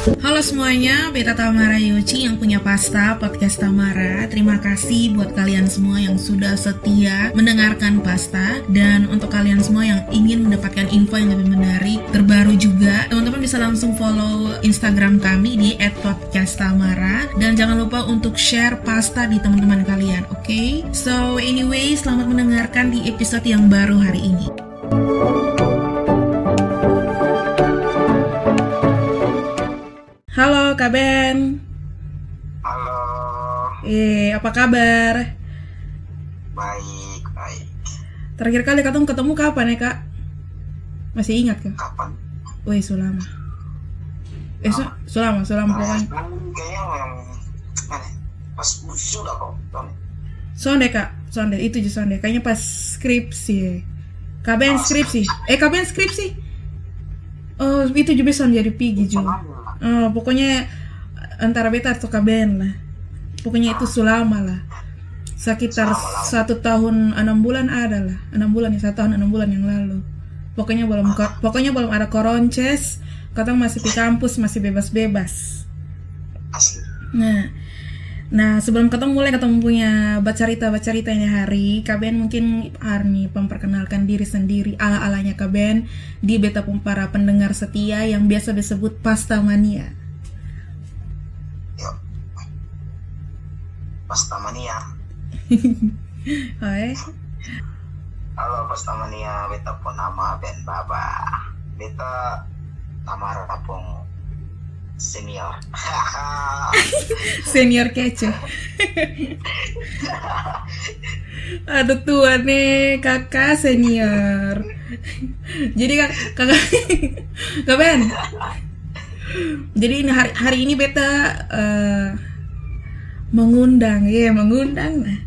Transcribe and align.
Halo 0.00 0.40
semuanya, 0.40 1.12
Beta 1.12 1.36
Tamara 1.36 1.76
Yoci 1.76 2.24
yang 2.24 2.40
punya 2.40 2.56
pasta 2.56 3.20
podcast 3.20 3.60
Tamara. 3.60 4.24
Terima 4.32 4.56
kasih 4.56 5.12
buat 5.12 5.36
kalian 5.36 5.68
semua 5.68 6.00
yang 6.00 6.16
sudah 6.16 6.56
setia 6.56 7.28
mendengarkan 7.36 8.00
pasta 8.00 8.64
dan 8.72 9.04
untuk 9.12 9.28
kalian 9.28 9.60
semua 9.60 9.84
yang 9.84 10.00
ingin 10.08 10.48
mendapatkan 10.48 10.88
info 10.88 11.20
yang 11.20 11.36
lebih 11.36 11.52
menarik, 11.52 12.00
terbaru 12.16 12.56
juga, 12.56 13.12
teman-teman 13.12 13.44
bisa 13.44 13.60
langsung 13.60 13.92
follow 14.00 14.56
Instagram 14.64 15.20
kami 15.20 15.60
di 15.60 15.70
@podcasttamara 16.00 17.36
dan 17.36 17.52
jangan 17.52 17.84
lupa 17.84 18.00
untuk 18.08 18.40
share 18.40 18.80
pasta 18.80 19.28
di 19.28 19.36
teman-teman 19.36 19.84
kalian, 19.84 20.24
oke? 20.32 20.48
Okay? 20.48 20.80
So 20.96 21.36
anyway, 21.36 21.92
selamat 21.92 22.24
mendengarkan 22.24 22.88
di 22.88 23.04
episode 23.04 23.44
yang 23.44 23.68
baru 23.68 24.00
hari 24.00 24.32
ini. 24.32 24.48
Halo 30.40 30.72
Kak 30.72 30.88
Ben. 30.88 31.60
Halo, 32.64 33.00
Eh, 33.84 34.32
apa 34.32 34.48
kabar? 34.48 35.36
baik, 36.56 37.24
baik. 37.36 37.68
Terakhir 38.40 38.62
kali 38.64 38.80
ketemu 38.80 39.04
ketemu 39.04 39.32
kapan 39.36 39.68
ya 39.68 39.76
kak? 39.76 39.96
Masih 41.12 41.44
ingat 41.44 41.60
kak? 41.60 41.76
Kapan? 41.76 42.16
Wih, 42.64 42.80
sulama. 42.80 43.20
Eh, 44.64 44.72
su 44.72 44.80
sulama, 45.04 45.44
sulama 45.44 45.76
Nah, 45.76 45.84
pokoknya. 45.84 46.08
kayaknya 46.08 46.72
yang 46.72 47.12
mana? 47.84 48.08
Pas 48.56 48.68
sudah 48.96 49.36
kok. 49.36 49.52
Sonde 50.56 50.88
kak, 50.88 51.12
sonde 51.28 51.60
itu 51.60 51.84
juga 51.84 52.00
sonde. 52.00 52.16
Kayaknya 52.16 52.40
pas 52.40 52.56
skripsi. 52.96 53.56
ya. 53.60 53.76
Kak 54.40 54.56
Ben 54.56 54.80
skripsi. 54.80 55.20
Eh, 55.52 55.60
kak 55.60 55.68
Ben 55.68 55.84
skripsi. 55.84 56.32
Oh, 57.60 57.84
itu 57.92 58.16
juga 58.16 58.32
son 58.32 58.56
jadi 58.56 58.72
pigi 58.72 59.04
juga. 59.04 59.44
Oh, 59.84 60.08
pokoknya 60.16 60.64
antara 61.40 61.68
beta 61.68 61.92
atau 61.92 62.08
kak 62.08 62.24
Ben 62.24 62.50
lah. 62.56 62.72
Pokoknya 63.44 63.76
itu 63.76 63.84
sulama 63.84 64.40
lah. 64.40 64.60
Sekitar 65.36 65.92
satu 66.24 66.60
tahun 66.60 67.16
enam 67.16 67.40
bulan 67.44 67.68
ada 67.68 68.00
lah. 68.00 68.18
Enam 68.32 68.52
bulan 68.52 68.72
ya, 68.76 68.88
satu 68.88 69.04
tahun 69.04 69.20
enam 69.20 69.28
bulan 69.28 69.48
yang 69.52 69.64
lalu. 69.64 70.00
Pokoknya 70.56 70.84
belum 70.88 71.12
ko- 71.16 71.36
pokoknya 71.40 71.72
belum 71.76 71.92
ada 71.92 72.08
koronces. 72.08 73.00
Katong 73.36 73.56
masih 73.60 73.80
di 73.84 73.92
kampus 73.92 74.36
masih 74.40 74.60
bebas-bebas. 74.64 75.64
Nah, 77.12 77.52
nah 78.30 78.62
sebelum 78.62 78.86
ketemu 78.86 79.10
mulai 79.10 79.34
ketemu 79.34 79.58
punya 79.58 79.92
bacarita 80.22 80.70
bacarita 80.70 81.10
ini 81.10 81.26
hari, 81.26 81.68
Kaben 81.82 82.22
mungkin 82.22 82.70
hari 82.78 83.26
memperkenalkan 83.26 84.06
diri 84.06 84.22
sendiri 84.22 84.78
ala 84.78 85.02
alanya 85.02 85.34
Kaben 85.34 85.90
di 86.22 86.38
beta 86.38 86.62
pun 86.62 86.78
para 86.78 87.10
pendengar 87.10 87.50
setia 87.58 88.06
yang 88.06 88.30
biasa 88.30 88.54
disebut 88.54 89.02
pasta 89.02 89.42
mania. 89.42 89.90
Yuk. 91.76 91.96
Pastamania. 94.06 94.78
Hai, 96.62 96.94
Halo 98.40 98.64
Pastamania, 98.72 99.52
beta 99.52 99.76
pun 99.84 99.92
nama 99.92 100.40
Ben 100.40 100.64
Baba. 100.64 101.04
Beta 101.76 102.46
nama 103.04 103.44
rapong 103.44 103.99
senior. 105.00 105.56
senior 107.52 107.88
kece. 107.96 108.28
Aduh 111.80 112.04
tua 112.04 112.36
nih 112.36 113.00
kakak 113.00 113.56
senior. 113.56 114.60
Jadi 115.72 115.92
kak 115.96 116.12
kakak 116.36 116.60
Kak 117.66 117.76
Ben. 117.80 118.00
Jadi 119.72 119.94
ini 120.04 120.10
hari 120.12 120.30
hari 120.36 120.58
ini 120.68 120.76
beta 120.76 121.10
eh, 121.48 122.08
mengundang 123.32 124.04
ya 124.04 124.34
mengundang 124.36 125.06
nah. 125.06 125.18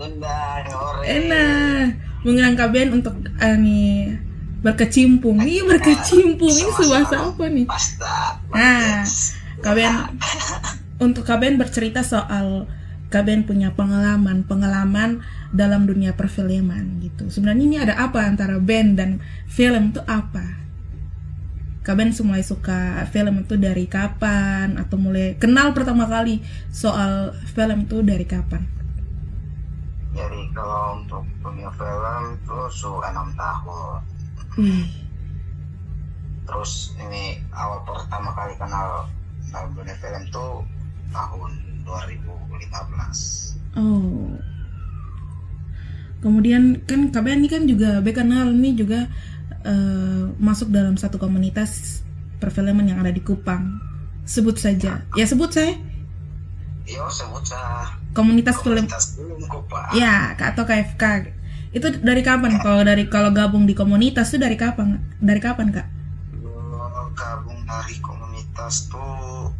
Nendang, 0.00 0.64
ore. 0.72 1.04
enak 1.04 1.92
mengundang 2.24 2.56
Kak 2.56 2.72
Ben 2.72 2.88
untuk 2.88 3.20
eh, 3.36 3.56
nih 3.58 4.16
berkecimpung 4.60 5.40
iya 5.40 5.64
berkecimpung 5.64 6.52
ini 6.52 6.70
bahasa 6.88 7.16
apa 7.32 7.44
nih. 7.48 7.66
Nah. 8.52 9.04
Kaben 9.60 9.92
untuk 11.04 11.24
Kaben 11.28 11.60
bercerita 11.60 12.00
soal 12.00 12.64
Kaben 13.10 13.42
punya 13.42 13.74
pengalaman 13.74 14.46
pengalaman 14.46 15.20
dalam 15.50 15.82
dunia 15.82 16.14
perfilman 16.14 17.02
gitu. 17.02 17.26
Sebenarnya 17.26 17.64
ini 17.66 17.76
ada 17.82 17.98
apa 17.98 18.22
antara 18.22 18.62
band 18.62 19.02
dan 19.02 19.10
film 19.50 19.90
itu 19.90 19.98
apa? 20.06 20.62
Kaben 21.82 22.14
mulai 22.22 22.46
suka 22.46 23.02
film 23.10 23.42
itu 23.42 23.58
dari 23.58 23.90
kapan 23.90 24.78
atau 24.78 24.94
mulai 24.94 25.34
kenal 25.42 25.74
pertama 25.74 26.06
kali 26.06 26.38
soal 26.70 27.34
film 27.50 27.90
itu 27.90 27.98
dari 28.06 28.22
kapan? 28.28 28.62
Jadi 30.14 30.40
kalau 30.54 31.02
untuk 31.02 31.26
dunia 31.42 31.70
film 31.74 32.22
itu 32.38 32.58
su 32.70 32.94
enam 33.02 33.34
tahun. 33.34 34.19
Wih, 34.58 34.86
Terus 36.46 36.94
ini 36.98 37.38
awal 37.54 37.86
pertama 37.86 38.34
kali 38.34 38.58
kenal 38.58 39.06
dalam 39.54 39.70
dunia 39.74 39.94
film 40.02 40.22
tuh 40.34 40.66
tahun 41.14 41.50
2015. 41.86 43.78
oh. 43.78 44.34
Kemudian 46.20 46.84
kan 46.84 47.08
Kaben 47.08 47.40
ini 47.40 47.48
kan 47.48 47.64
juga 47.64 48.04
Be 48.04 48.12
kenal 48.12 48.52
ini 48.52 48.76
juga 48.76 49.08
eh, 49.64 50.24
masuk 50.36 50.68
dalam 50.68 50.98
satu 51.00 51.16
komunitas 51.16 52.02
perfilman 52.42 52.90
yang 52.90 53.00
ada 53.00 53.14
di 53.14 53.22
Kupang. 53.22 53.80
Sebut 54.26 54.58
saja. 54.58 55.06
Ya 55.16 55.24
sebut 55.24 55.48
saya. 55.54 55.78
Yo 56.90 57.06
sebut 57.06 57.46
saya 57.46 58.00
Komunitas 58.10 58.58
film 58.58 58.82
komunitas 58.82 59.14
film 59.14 59.38
Kupa. 59.46 59.94
Ya, 59.94 60.34
Kak, 60.34 60.58
atau 60.58 60.66
KFK. 60.66 61.30
Itu 61.70 61.86
dari 62.02 62.22
kapan? 62.26 62.58
Kalau 62.58 62.82
dari 62.82 63.06
kalau 63.06 63.30
gabung 63.30 63.62
di 63.62 63.78
komunitas 63.78 64.34
itu 64.34 64.42
dari 64.42 64.58
kapan? 64.58 64.98
Dari 65.22 65.38
kapan, 65.38 65.70
Kak? 65.70 65.86
Gabung 67.14 67.62
dari 67.62 67.96
komunitas 68.02 68.90
tuh 68.90 69.54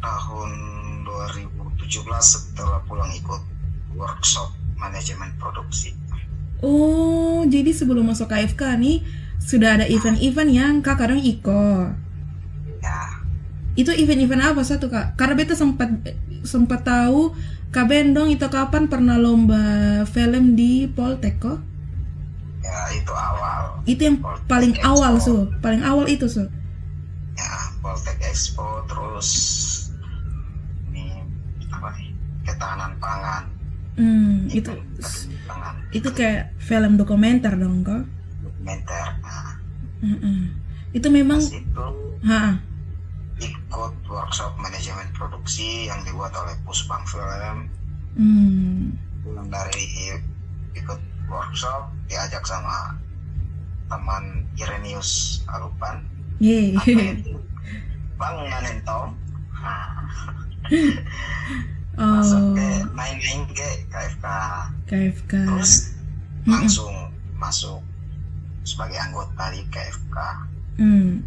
tahun 0.00 0.50
2017 1.04 1.84
setelah 2.24 2.80
pulang 2.88 3.12
ikut 3.12 3.42
workshop 3.92 4.56
manajemen 4.80 5.28
produksi. 5.36 5.92
Oh, 6.60 7.44
jadi 7.48 7.72
sebelum 7.72 8.12
masuk 8.12 8.32
KFK 8.32 8.80
nih 8.80 9.04
sudah 9.40 9.80
ada 9.80 9.86
event-event 9.88 10.50
yang 10.52 10.74
Kak 10.80 10.96
kadang 11.00 11.20
ikut. 11.20 11.92
Ya, 12.80 13.20
Itu 13.76 13.92
event-event 13.92 14.56
apa 14.56 14.64
satu, 14.64 14.88
Kak? 14.88 15.16
Karena 15.16 15.36
beta 15.36 15.52
sempat 15.52 15.92
sempat 16.44 16.84
tahu 16.84 17.36
Kak 17.74 17.86
Bendong 17.90 18.28
itu 18.34 18.46
kapan 18.56 18.84
pernah 18.92 19.16
lomba 19.24 19.62
film 20.14 20.44
di 20.58 20.72
Poltek 20.96 21.34
kok? 21.44 21.58
ya 22.60 22.78
itu 22.92 23.12
awal. 23.12 23.62
Itu 23.88 24.00
yang 24.08 24.18
paling 24.50 24.74
awal, 24.84 25.16
Su. 25.24 25.48
Paling 25.64 25.82
awal 25.82 26.06
itu, 26.14 26.26
Su. 26.28 26.44
Ya, 27.38 27.50
Poltek 27.80 28.18
Expo 28.20 28.84
terus 28.90 29.28
ini 30.90 31.24
apa 31.72 31.88
nih? 31.96 32.08
Ketahanan 32.46 32.92
pangan. 33.00 33.44
Hmm, 33.98 34.48
itu 34.48 34.70
pangan 35.44 35.74
itu 35.92 36.08
kayak 36.14 36.54
film 36.62 36.92
dokumenter 37.00 37.52
dong, 37.58 37.82
kok. 37.82 38.04
dokumenter. 38.44 39.06
Nah, 39.20 39.52
Mm-mm. 40.00 40.38
Itu 40.96 41.08
memang 41.12 41.40
pas 41.40 41.52
itu 41.52 41.86
ha 42.24 42.42
ikut 43.70 43.94
workshop 44.10 44.58
manajemen 44.58 45.06
produksi 45.14 45.86
yang 45.86 46.02
dibuat 46.02 46.34
oleh 46.34 46.58
Pusbang 46.66 47.06
Film. 47.06 47.70
hmm. 48.18 48.98
Dari 49.46 49.86
ikut 50.74 50.98
workshop 51.30 51.94
diajak 52.10 52.42
sama 52.42 52.98
teman 53.86 54.42
Irenius 54.58 55.42
Alupan. 55.46 56.02
Bang 58.18 58.36
Manentong. 58.50 59.14
Masuk 61.94 62.42
ke 62.58 62.66
Oh, 62.80 62.90
main-main 62.96 63.44
ke 63.54 63.86
KFK. 63.86 64.26
KFK. 64.90 65.32
Terus 65.46 65.94
langsung 66.48 66.90
masuk 67.38 67.78
sebagai 68.66 68.98
anggota 68.98 69.52
di 69.54 69.62
KFK. 69.70 70.16
Hmm. 70.80 71.22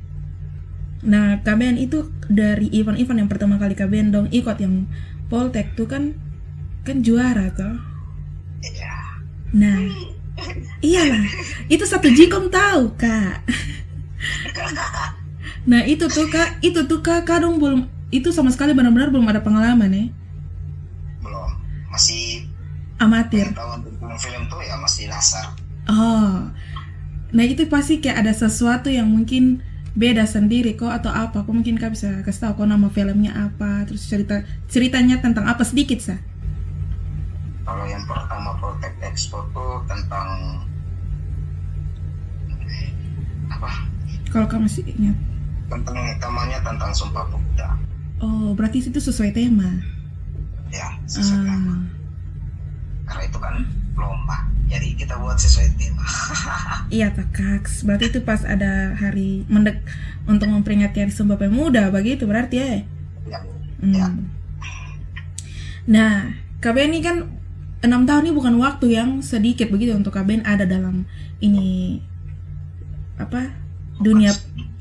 Nah, 1.03 1.43
KBN 1.43 1.77
itu 1.83 2.07
dari 2.31 2.71
event-event 2.71 3.19
yang 3.19 3.29
pertama 3.29 3.59
kali 3.59 3.75
KBN 3.75 4.15
dong 4.15 4.27
ikut 4.31 4.57
yang 4.63 4.87
Poltek 5.27 5.75
tuh 5.75 5.87
kan 5.89 6.15
kan 6.87 7.03
juara 7.03 7.51
toh. 7.51 7.75
Iya. 8.63 8.95
Nah, 9.55 9.77
iyalah. 10.79 11.25
Itu 11.67 11.83
satu 11.83 12.07
jikom 12.11 12.47
tahu, 12.47 12.95
Kak. 12.95 13.43
Nah, 15.63 15.79
itu 15.87 16.11
tuh 16.11 16.27
Kak, 16.27 16.59
itu 16.59 16.83
tuh 16.83 16.99
Kak 16.99 17.23
kadang 17.23 17.55
belum 17.55 17.87
itu 18.11 18.35
sama 18.35 18.51
sekali 18.51 18.75
benar-benar 18.75 19.07
belum 19.15 19.23
ada 19.31 19.39
pengalaman 19.39 19.89
ya. 19.95 20.05
Belum. 21.23 21.49
Masih 21.87 22.51
Amatir. 22.99 23.47
pengetahuan 23.47 23.79
tentang 23.79 24.19
film 24.19 24.43
tuh 24.51 24.59
ya 24.59 24.75
masih 24.75 25.07
dasar. 25.07 25.55
Oh. 25.87 26.51
Nah, 27.31 27.43
itu 27.47 27.63
pasti 27.71 28.03
kayak 28.03 28.27
ada 28.27 28.33
sesuatu 28.35 28.91
yang 28.91 29.07
mungkin 29.07 29.63
beda 29.93 30.25
sendiri 30.25 30.73
kok 30.73 30.89
atau 30.89 31.13
apa? 31.13 31.45
Kok 31.45 31.53
mungkin 31.53 31.77
kak 31.77 31.93
bisa 31.93 32.25
kasih 32.25 32.49
tahu 32.49 32.65
kok 32.65 32.69
nama 32.69 32.89
filmnya 32.89 33.31
apa? 33.33 33.85
Terus 33.85 34.05
cerita 34.09 34.41
ceritanya 34.67 35.21
tentang 35.21 35.45
apa? 35.45 35.61
Sedikit 35.65 36.01
sah 36.01 36.19
kalau 37.63 37.87
yang 37.87 38.03
pertama 38.03 38.59
Protect 38.59 38.99
Expo 38.99 39.39
tuh 39.55 39.79
tentang 39.87 40.59
apa? 43.47 43.87
Kalau 44.27 44.45
kamu 44.51 44.67
masih 44.67 44.83
ingat? 44.83 45.15
Tentang 45.71 45.95
utamanya 45.95 46.59
tentang 46.59 46.91
Sumpah 46.91 47.23
Pemuda. 47.31 47.79
Oh 48.19 48.51
berarti 48.51 48.83
itu 48.83 48.99
sesuai 48.99 49.31
tema? 49.31 49.79
Ya 50.75 50.91
sesuai 51.07 51.39
tema. 51.47 51.75
Ah 51.79 52.03
karena 53.03 53.23
itu 53.27 53.39
kan 53.39 53.55
lomba. 53.95 54.49
Jadi 54.67 54.97
kita 54.97 55.19
buat 55.21 55.37
sesuai 55.37 55.69
tema. 55.77 56.05
Iya 56.93 57.09
tak 57.09 57.33
kaks. 57.33 57.85
Berarti 57.85 58.13
itu 58.13 58.19
pas 58.21 58.45
ada 58.45 58.93
hari 58.93 59.45
mendek 59.49 59.81
untuk 60.29 60.45
memperingati 60.49 61.01
hari 61.01 61.13
Sumpah 61.13 61.37
Pemuda 61.41 61.89
begitu 61.89 62.29
berarti 62.29 62.55
ya? 62.57 62.67
Ya, 63.29 63.39
Hmm. 63.83 63.93
ya. 63.97 64.07
Nah, 65.83 66.31
KBN 66.63 66.95
ini 66.95 67.01
kan 67.03 67.17
enam 67.83 68.07
tahun 68.07 68.29
ini 68.29 68.31
bukan 68.31 68.55
waktu 68.61 68.95
yang 68.95 69.19
sedikit 69.19 69.67
begitu 69.67 69.91
untuk 69.91 70.15
KBN 70.15 70.47
ada 70.47 70.63
dalam 70.63 71.03
ini 71.43 71.99
apa 73.19 73.51
dunia 73.99 74.31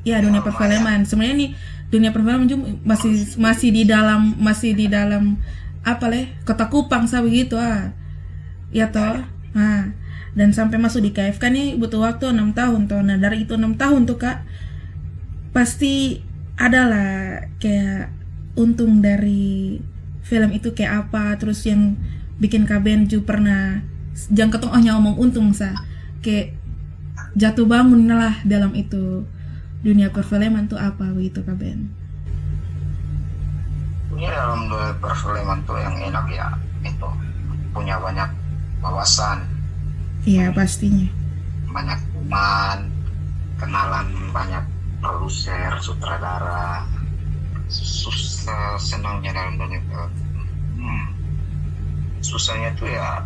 ya 0.06 0.22
dunia 0.22 0.44
perfilman. 0.44 1.02
Sebenarnya 1.02 1.36
nih 1.36 1.50
dunia 1.90 2.10
perfilman 2.14 2.46
juga 2.46 2.70
masih 2.86 3.36
masih 3.36 3.68
di 3.74 3.82
dalam 3.84 4.36
masih 4.38 4.72
di 4.76 4.86
dalam 4.86 5.36
apa 5.82 6.06
leh 6.06 6.30
kota 6.46 6.70
Kupang 6.70 7.10
sah 7.10 7.18
begitu 7.18 7.58
ah 7.58 7.90
ya 8.72 8.90
toh. 8.90 9.22
Nah 9.54 9.92
dan 10.32 10.48
sampai 10.56 10.80
masuk 10.80 11.04
di 11.04 11.12
KFK 11.12 11.52
nih 11.52 11.68
butuh 11.76 12.02
waktu 12.02 12.32
enam 12.32 12.56
tahun 12.56 12.88
toh. 12.88 13.04
Nah 13.04 13.20
dari 13.20 13.44
itu 13.44 13.54
enam 13.54 13.76
tahun 13.76 14.08
tuh 14.08 14.18
kak 14.18 14.42
pasti 15.52 16.24
adalah 16.56 17.44
kayak 17.60 18.08
untung 18.56 19.04
dari 19.04 19.80
film 20.24 20.50
itu 20.56 20.72
kayak 20.72 21.08
apa 21.08 21.36
terus 21.36 21.64
yang 21.68 21.96
bikin 22.40 22.64
KBN 22.64 23.08
juga 23.12 23.36
pernah 23.36 23.84
jangan 24.32 24.52
ketemu 24.56 24.72
hanya 24.72 24.90
ngomong 24.98 25.16
untung 25.20 25.52
sa. 25.52 25.76
Kayak 26.24 26.56
jatuh 27.36 27.68
bangun 27.68 28.08
lah 28.08 28.40
dalam 28.42 28.72
itu. 28.72 29.28
Dunia 29.82 30.14
perfilman 30.14 30.70
tuh 30.70 30.78
apa 30.78 31.10
begitu 31.10 31.42
KBN 31.42 32.02
ini 34.22 34.30
dalam 34.30 34.70
dunia 34.70 34.94
perfilman 35.02 35.58
tuh 35.66 35.82
yang 35.82 35.98
enak 35.98 36.26
ya 36.30 36.46
itu. 36.86 37.08
Punya 37.74 37.98
banyak 37.98 38.30
wawasan. 38.82 39.46
Iya 40.26 40.50
pastinya. 40.52 41.08
Banyak 41.70 41.98
teman 42.12 42.78
kenalan 43.56 44.06
banyak 44.34 44.64
produser 44.98 45.78
sutradara. 45.80 46.84
Susah 47.72 48.76
senangnya 48.76 49.32
dalam 49.32 49.56
dunia 49.56 49.80
film 49.88 50.12
hmm. 50.82 51.06
susahnya 52.22 52.70
tuh 52.78 52.88
ya 52.90 53.22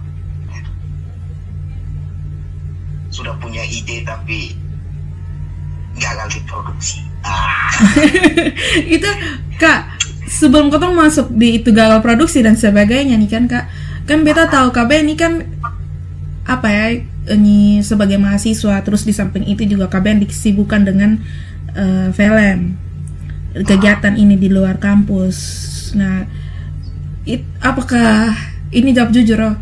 sudah 3.12 3.32
punya 3.40 3.64
ide 3.64 4.04
tapi 4.04 4.52
gagal 5.96 6.36
diproduksi 6.36 7.00
ah 7.24 7.72
itu 8.94 9.08
kak 9.56 9.88
sebelum 10.28 10.68
kau 10.68 10.92
masuk 10.92 11.32
di 11.32 11.64
itu 11.64 11.72
gagal 11.72 12.04
produksi 12.04 12.44
dan 12.44 12.60
sebagainya 12.60 13.16
nih 13.16 13.30
kan 13.30 13.44
kak 13.48 13.64
kan 14.06 14.22
beta 14.22 14.46
tahu 14.46 14.70
KB 14.70 14.90
ini 15.02 15.14
kan 15.18 15.42
apa 16.46 16.68
ya 16.70 16.84
ini 17.34 17.82
sebagai 17.82 18.22
mahasiswa 18.22 18.78
terus 18.86 19.02
di 19.02 19.10
samping 19.10 19.42
itu 19.50 19.66
juga 19.66 19.90
KB 19.90 20.22
disibukkan 20.22 20.86
dengan 20.86 21.18
eh, 21.74 22.08
film 22.14 22.78
kegiatan 23.66 24.14
ini 24.14 24.38
di 24.38 24.46
luar 24.52 24.78
kampus. 24.78 25.36
Nah 25.98 26.22
it, 27.26 27.42
apakah 27.58 28.30
ini 28.70 28.94
jawab 28.94 29.10
jujur 29.10 29.40
oh 29.42 29.56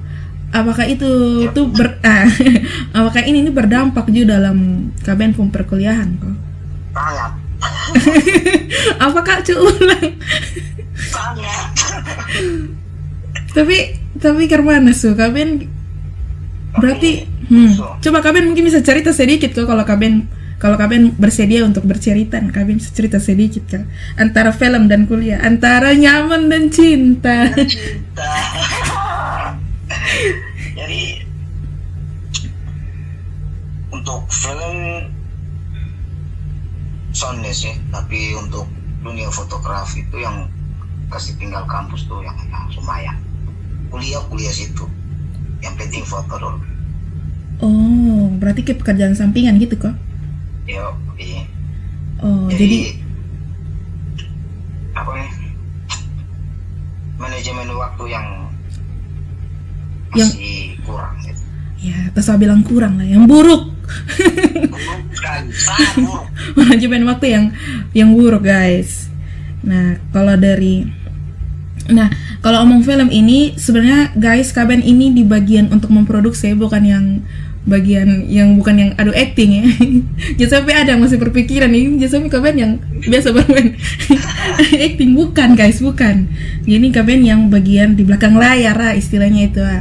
apakah 0.54 0.86
itu 0.86 1.10
tuh 1.50 1.66
ber 1.72 1.98
ah, 2.06 2.28
apakah 2.98 3.26
ini 3.26 3.42
ini 3.42 3.50
berdampak 3.50 4.06
juga 4.12 4.38
dalam 4.38 4.88
KBN 5.02 5.32
pun 5.34 5.48
perkuliahan 5.50 6.08
kok? 6.20 6.36
Sangat. 6.94 7.32
Apakah 9.08 9.40
cuy 9.40 9.56
ulang 9.56 10.12
sangat. 10.94 11.66
Tapi 13.56 14.03
tapi 14.24 14.48
karena 14.48 14.80
su? 14.96 15.12
Kalian 15.12 15.68
berarti 16.74 17.28
hmm, 17.28 18.00
coba 18.00 18.18
kalian 18.24 18.50
mungkin 18.50 18.64
bisa 18.64 18.80
cerita 18.80 19.12
sedikit 19.12 19.52
kok 19.52 19.68
kalau 19.68 19.84
kalian 19.84 20.24
kalau 20.56 20.80
kalian 20.80 21.12
bersedia 21.20 21.60
untuk 21.60 21.84
bercerita. 21.84 22.40
Kalian 22.40 22.80
bisa 22.80 22.88
cerita 22.96 23.20
sedikit 23.20 23.68
kan 23.68 23.84
antara 24.16 24.48
film 24.56 24.88
dan 24.88 25.04
kuliah. 25.04 25.44
Antara 25.44 25.92
nyaman 25.92 26.48
dan 26.48 26.72
cinta. 26.72 27.52
Cinta. 27.52 28.32
Jadi 30.80 31.20
untuk 33.92 34.24
film 34.32 34.76
soundnya 37.14 37.54
sih 37.54 37.76
tapi 37.94 38.34
untuk 38.34 38.66
dunia 39.04 39.30
fotografi 39.30 40.02
itu 40.02 40.18
yang 40.18 40.50
kasih 41.12 41.38
tinggal 41.38 41.62
kampus 41.70 42.08
tuh 42.10 42.18
yang, 42.26 42.34
yang 42.50 42.66
lumayan 42.74 43.14
kuliah 43.94 44.22
kuliah 44.26 44.50
situ. 44.50 44.82
Yang 45.62 45.74
penting 45.78 46.02
foto 46.02 46.34
dulu. 46.34 46.58
Oh 47.62 48.26
berarti 48.42 48.66
kayak 48.66 48.82
pekerjaan 48.82 49.14
sampingan 49.14 49.62
gitu 49.62 49.78
kok 49.78 49.94
yo 50.64 50.96
iya. 51.20 51.44
oh 52.24 52.48
jadi, 52.48 52.64
jadi 52.64 52.80
apa 54.96 55.10
nih 55.12 55.30
manajemen 57.20 57.68
waktu 57.76 58.04
yang 58.08 58.26
Yang- 60.16 60.34
masih 60.34 60.58
kurang 60.86 61.14
gitu. 61.24 61.42
Ya 61.84 61.98
terus 62.16 62.24
saya 62.24 62.40
bilang 62.40 62.64
kurang 62.64 62.96
lah 62.96 63.04
yang 63.04 63.28
buruk. 63.28 63.76
Manajemen 66.58 67.04
waktu 67.04 67.26
yang 67.28 67.44
yang 67.92 68.10
buruk 68.16 68.46
guys. 68.46 69.12
Nah 69.60 70.00
kalau 70.08 70.32
dari 70.40 70.88
nah 71.92 72.08
kalau 72.44 72.60
omong 72.68 72.84
film 72.84 73.08
ini 73.08 73.56
sebenarnya 73.56 74.12
guys 74.20 74.52
kaben 74.52 74.84
ini 74.84 75.16
di 75.16 75.24
bagian 75.24 75.72
untuk 75.72 75.88
memproduksi 75.88 76.52
bukan 76.52 76.84
yang 76.84 77.04
bagian 77.64 78.28
yang 78.28 78.60
bukan 78.60 78.76
yang 78.76 78.90
adu 79.00 79.08
acting 79.16 79.56
ya 79.56 79.64
jadi 80.36 80.60
sampai 80.60 80.84
ada 80.84 80.92
yang 80.92 81.00
masih 81.00 81.16
berpikiran 81.16 81.72
ini 81.72 81.96
jadi 81.96 82.20
sampai 82.20 82.28
kaben 82.28 82.56
yang 82.60 82.72
biasa 83.08 83.32
bermain 83.32 83.72
acting 84.92 85.16
bukan 85.16 85.56
guys 85.56 85.80
bukan 85.80 86.28
jadi 86.68 86.86
kaben 86.92 87.24
yang 87.24 87.48
bagian 87.48 87.96
di 87.96 88.04
belakang 88.04 88.36
layar 88.36 88.76
lah 88.76 88.92
istilahnya 88.92 89.48
itu 89.48 89.64
ah. 89.64 89.80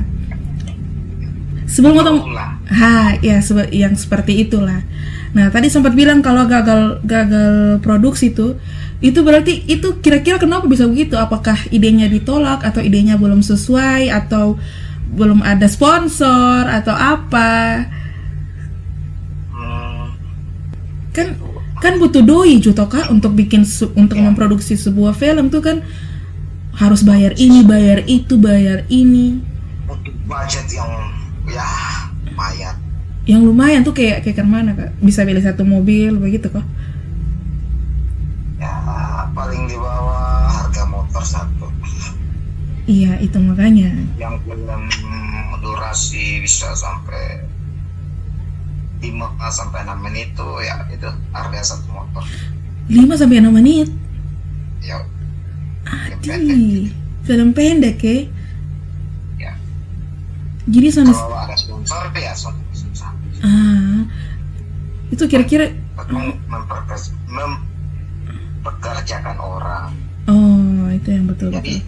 sebelum 1.68 2.00
ngomong 2.00 2.18
Itulah. 2.24 2.54
Ha, 2.74 3.20
ya 3.20 3.38
sebe- 3.44 3.70
yang 3.70 3.94
seperti 3.94 4.48
itulah. 4.48 4.82
Nah, 5.36 5.54
tadi 5.54 5.70
sempat 5.70 5.94
bilang 5.94 6.26
kalau 6.26 6.50
gagal 6.50 7.04
gagal 7.06 7.84
produksi 7.86 8.34
tuh 8.34 8.58
itu 9.04 9.20
berarti 9.20 9.54
itu 9.68 10.00
kira-kira 10.00 10.40
kenapa 10.40 10.66
bisa 10.72 10.88
begitu? 10.88 11.20
Apakah 11.20 11.60
idenya 11.76 12.08
ditolak 12.08 12.64
atau 12.64 12.80
idenya 12.80 13.20
belum 13.20 13.44
sesuai 13.44 14.08
atau 14.08 14.56
belum 15.12 15.44
ada 15.44 15.68
sponsor 15.68 16.64
atau 16.72 16.96
apa? 16.96 17.84
Hmm, 19.52 20.06
Kan 21.14 21.28
kan 21.84 21.94
butuh 22.00 22.24
doi 22.24 22.58
juta 22.64 22.88
kak 22.88 23.12
untuk 23.12 23.36
bikin 23.36 23.68
untuk 23.94 24.18
memproduksi 24.20 24.80
sebuah 24.80 25.14
film 25.14 25.52
tuh 25.52 25.62
kan 25.62 25.78
harus 26.74 27.04
bayar 27.06 27.36
ini, 27.38 27.62
bayar 27.62 28.02
itu, 28.08 28.36
bayar 28.40 28.88
ini. 28.90 29.44
untuk 29.86 30.16
budget 30.26 30.66
yang 30.74 30.90
ya 31.46 31.70
lumayan 32.26 32.76
Yang 33.30 33.42
lumayan 33.48 33.82
tuh 33.88 33.96
kayak 33.96 34.24
kayak 34.26 34.38
ke 34.40 34.44
mana 34.44 34.72
kak? 34.76 34.92
Bisa 35.00 35.24
beli 35.28 35.40
satu 35.44 35.64
mobil 35.68 36.16
begitu 36.20 36.48
kok? 36.52 36.66
Motor 41.24 41.26
satu 41.26 41.68
Iya 42.84 43.16
itu 43.18 43.40
makanya. 43.40 43.96
yang 44.20 44.38
film 44.44 44.92
durasi 45.58 46.44
bisa 46.44 46.76
sampai 46.76 47.40
5 49.00 49.10
sampai 49.50 49.82
6 49.82 49.98
menit 50.02 50.34
tuh 50.34 50.60
ya 50.60 50.82
itu 50.90 51.08
harga 51.32 51.62
satu 51.66 51.88
motor. 51.90 52.22
5 52.86 53.16
sampai 53.16 53.40
6 53.40 53.50
menit. 53.50 53.90
ya 54.84 55.00
film 55.88 56.20
pendek 56.20 56.44
Adi, 56.44 56.92
film 57.24 57.54
pendek 57.54 57.98
ya. 58.04 58.28
ya 59.40 59.54
Jadi 60.68 60.88
sana 60.92 61.10
kalau 61.10 61.38
ada 61.38 61.56
sponsor 61.56 62.12
ya 62.14 62.34
sponsor 62.36 63.10
ah. 63.40 64.04
Itu 65.08 65.24
kira-kira 65.26 65.72
Mem- 66.04 66.36
memperkes- 66.44 67.16
mempekerjakan 67.32 69.40
orang 69.40 69.96
oh 70.30 70.88
itu 70.94 71.10
yang 71.10 71.26
betul 71.28 71.52
jadi 71.52 71.84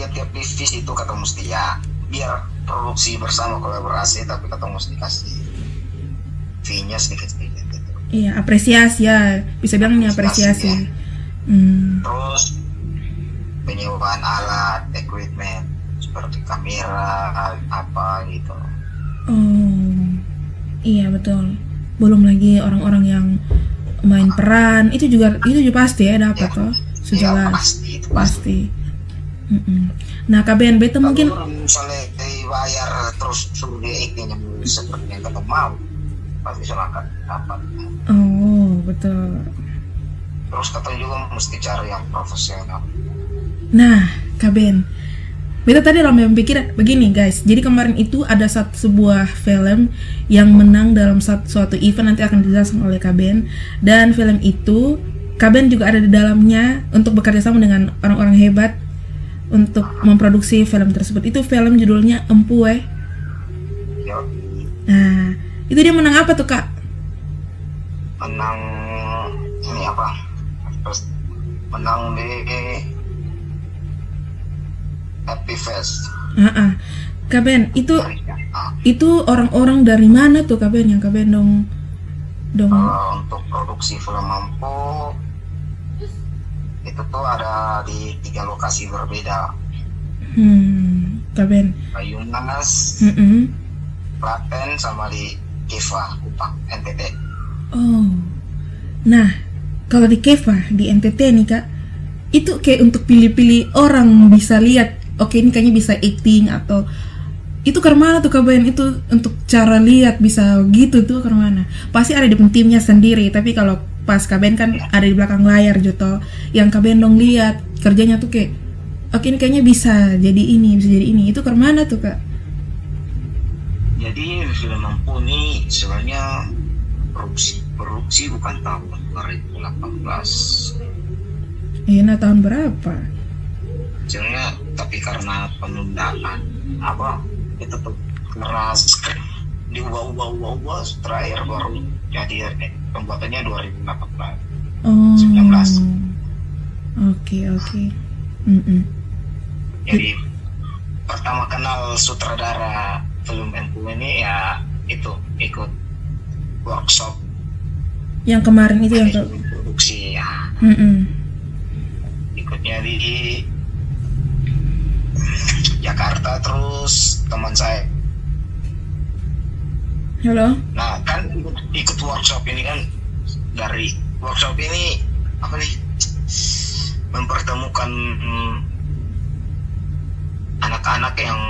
tiap-tiap 0.00 0.28
divisi 0.32 0.80
itu 0.80 0.92
kata 0.96 1.12
mesti 1.12 1.44
ya 1.44 1.76
biar 2.08 2.48
produksi 2.64 3.20
bersama 3.20 3.60
kolaborasi 3.60 4.24
tapi 4.24 4.48
kata 4.48 4.64
mesti 4.64 4.96
kasih 4.96 5.36
fee-nya 6.64 6.96
sedikit-sedikit 6.96 7.64
gitu. 7.68 7.90
Iya 8.10 8.40
apresiasi 8.40 9.06
ya. 9.06 9.44
Bisa 9.60 9.76
bilang 9.76 10.00
ini 10.00 10.10
apresiasi. 10.10 10.66
Apresiasi, 10.66 11.50
hmm. 11.52 12.02
terus 12.02 12.42
penyewaan 13.68 14.20
alat 14.24 14.88
equipment 14.96 15.68
seperti 16.02 16.42
kamera 16.48 17.54
apa 17.70 18.24
gitu. 18.32 18.56
Oh 19.30 20.00
iya 20.82 21.12
betul. 21.12 21.54
Belum 22.00 22.24
lagi 22.24 22.58
orang-orang 22.58 23.04
yang 23.04 23.26
main 24.00 24.32
peran. 24.32 24.90
Itu 24.90 25.06
juga 25.06 25.38
itu 25.44 25.60
juga 25.60 25.84
pasti 25.84 26.08
ya 26.08 26.16
dapat 26.16 26.50
Ya. 26.50 26.56
toh 26.56 26.89
ya 27.16 27.30
sejelas. 27.34 27.52
pasti 27.54 27.88
itu 27.98 28.08
pasti. 28.10 28.58
Pasti. 28.70 28.78
Nah 30.30 30.40
KBNB 30.46 30.82
itu 30.94 30.98
mungkin 31.02 31.26
misalnya 31.66 32.06
dibayar 32.14 33.10
terus 33.18 33.50
suruh 33.50 33.82
dia 33.82 34.06
ikut 34.06 34.30
yang 34.30 34.42
seperti 34.62 35.06
yang 35.10 35.22
kita 35.26 35.42
mau 35.42 35.74
pasti 36.46 36.62
silakan 36.64 37.04
dapat. 37.26 37.58
Oh 38.08 38.78
betul. 38.86 39.42
Terus 40.50 40.68
kata 40.74 40.90
juga 40.98 41.30
mesti 41.30 41.56
cari 41.62 41.86
yang 41.94 42.02
profesional. 42.10 42.82
Nah, 43.70 44.02
Kaben, 44.34 44.82
beta 45.62 45.78
tadi 45.78 46.02
dalam 46.02 46.18
pikiran 46.34 46.74
begini 46.74 47.14
guys. 47.14 47.46
Jadi 47.46 47.62
kemarin 47.62 47.94
itu 47.94 48.26
ada 48.26 48.50
satu 48.50 48.74
sebuah 48.74 49.30
film 49.30 49.94
yang 50.26 50.50
menang 50.50 50.90
dalam 50.90 51.22
satu, 51.22 51.46
suatu 51.46 51.78
event 51.78 52.10
nanti 52.10 52.26
akan 52.26 52.42
dijelaskan 52.42 52.82
oleh 52.82 52.98
Kaben 52.98 53.46
dan 53.78 54.10
film 54.10 54.42
itu 54.42 54.98
Kaben 55.40 55.72
juga 55.72 55.88
ada 55.88 55.96
di 55.96 56.12
dalamnya 56.12 56.84
untuk 56.92 57.16
bekerja 57.16 57.40
sama 57.40 57.56
dengan 57.64 57.96
orang-orang 58.04 58.36
hebat 58.36 58.76
untuk 59.48 59.88
memproduksi 60.04 60.68
film 60.68 60.92
tersebut. 60.92 61.24
Itu 61.24 61.40
film 61.40 61.80
judulnya 61.80 62.28
Empu 62.28 62.68
eh. 62.68 62.84
ya 64.04 64.20
Nah, 64.84 65.32
itu 65.72 65.80
dia 65.80 65.94
menang 65.96 66.12
apa 66.20 66.36
tuh 66.36 66.44
kak? 66.44 66.68
menang 68.20 68.60
ini 69.64 69.82
apa 69.88 70.12
terus 70.84 71.08
menang 71.72 72.12
di 72.12 72.28
Happy 75.24 75.56
Fest 75.56 76.12
Ah, 76.36 76.52
ah. 76.52 76.70
Kaben, 77.32 77.72
itu 77.72 77.96
Ah, 78.50 78.74
itu 78.82 79.22
orang-orang 79.24 79.86
dari 79.86 80.10
mana 80.10 80.42
tuh 80.44 80.58
Kaben 80.60 80.90
yang 80.90 81.00
Kaben 81.00 81.30
dong 81.32 81.50
dong 82.50 82.74
kalau 82.74 83.22
untuk 83.22 83.40
produksi 83.46 83.94
film 83.96 84.26
mampu 84.26 85.14
itu 86.90 87.02
tuh 87.06 87.24
ada 87.24 87.86
di 87.86 88.18
tiga 88.26 88.42
lokasi 88.42 88.90
berbeda 88.90 89.54
hmm 90.34 91.20
Kaben. 91.34 91.70
Bayumas, 91.94 93.00
Mm-mm. 93.06 93.46
Klaten 94.18 94.76
sama 94.76 95.06
di 95.08 95.38
Keva, 95.70 96.18
Kupang, 96.18 96.58
NTT. 96.66 97.00
Oh, 97.70 98.10
nah 99.06 99.30
kalau 99.86 100.10
di 100.10 100.18
Keva 100.18 100.66
di 100.74 100.90
NTT 100.90 101.20
nih 101.30 101.46
kak, 101.46 101.64
itu 102.34 102.58
kayak 102.58 102.82
untuk 102.82 103.06
pilih-pilih 103.06 103.78
orang 103.78 104.30
bisa 104.34 104.58
lihat, 104.58 104.98
oke 105.22 105.38
ini 105.38 105.54
kayaknya 105.54 105.72
bisa 105.74 105.94
acting 105.94 106.50
atau 106.50 106.82
itu 107.62 107.76
ke 107.78 107.92
mana 107.92 108.18
tuh 108.24 108.32
kabayan 108.32 108.64
itu 108.64 109.04
untuk 109.12 109.36
cara 109.44 109.78
lihat 109.78 110.18
bisa 110.18 110.58
gitu 110.74 111.06
tuh 111.06 111.22
ke 111.22 111.30
mana? 111.30 111.68
Pasti 111.94 112.16
ada 112.18 112.26
di 112.26 112.34
timnya 112.50 112.82
sendiri, 112.82 113.30
tapi 113.30 113.54
kalau 113.54 113.78
pas 114.08 114.24
kabayan 114.24 114.56
kan 114.56 114.70
ada 114.90 115.06
di 115.06 115.14
belakang 115.14 115.44
layar 115.44 115.76
Joto, 115.78 116.20
yang 116.56 116.72
kabayan 116.72 117.00
dong 117.00 117.20
lihat 117.20 117.60
kerjanya 117.80 118.20
tuh 118.20 118.30
kayak, 118.32 118.52
oke 119.12 119.26
ini 119.26 119.36
kayaknya 119.36 119.62
bisa 119.62 120.16
jadi 120.16 120.42
ini 120.42 120.76
bisa 120.80 120.88
jadi 120.88 121.06
ini, 121.10 121.22
itu 121.30 121.40
ke 121.40 121.52
mana 121.52 121.84
tuh 121.86 122.00
kak? 122.00 122.18
Jadi 124.00 124.48
film 124.56 124.80
mampu 124.80 125.20
ini 125.20 125.68
sebenarnya 125.68 126.48
produksi 127.12 127.60
produksi 127.76 128.32
bukan 128.32 128.56
tahun 128.64 129.00
2018. 129.12 131.84
Iya, 131.84 132.00
nah 132.06 132.16
tahun 132.16 132.40
berapa? 132.40 132.94
Sebenarnya 134.08 134.56
tapi 134.74 134.96
karena 135.04 135.52
penundaan 135.60 136.40
apa 136.80 137.20
itu 137.60 137.76
karena 138.32 138.72
skrip 138.72 139.20
diubah-ubah-ubah 139.70 140.82
terakhir 141.04 141.46
baru 141.46 141.78
jadi 142.10 142.50
eh, 142.58 142.72
pembuatannya 142.90 143.40
2018. 143.42 144.86
Oh. 144.86 145.14
19. 145.16 147.10
Oke 147.10 147.38
oke. 147.48 147.82
Mm-mm. 148.44 148.80
Jadi 149.84 150.16
pertama 151.04 151.44
kenal 151.46 151.94
sutradara 151.94 153.02
film 153.24 153.50
MPU 153.50 153.84
ini 153.90 154.22
ya 154.22 154.62
itu 154.86 155.10
ikut 155.36 155.70
workshop 156.62 157.14
Yang 158.24 158.42
kemarin 158.46 158.78
itu 158.80 158.94
yang 158.94 159.10
ke. 159.10 159.22
produksi 159.50 160.14
ya 160.14 160.30
Mm-mm. 160.60 161.04
ikutnya 162.34 162.78
di 162.80 162.96
Jakarta 165.80 166.38
terus 166.44 167.24
teman 167.26 167.54
saya 167.56 167.82
Halo. 170.20 170.52
nah 170.76 171.00
kan 171.08 171.32
ikut, 171.32 171.56
ikut 171.72 171.98
workshop 172.04 172.44
ini 172.44 172.60
kan 172.60 172.84
dari 173.56 173.88
workshop 174.20 174.52
ini 174.60 175.00
apa 175.40 175.56
nih 175.56 175.72
mempertemukan 177.08 177.90
hmm, 178.20 178.54
anak-anak 180.60 181.16
yang 181.16 181.40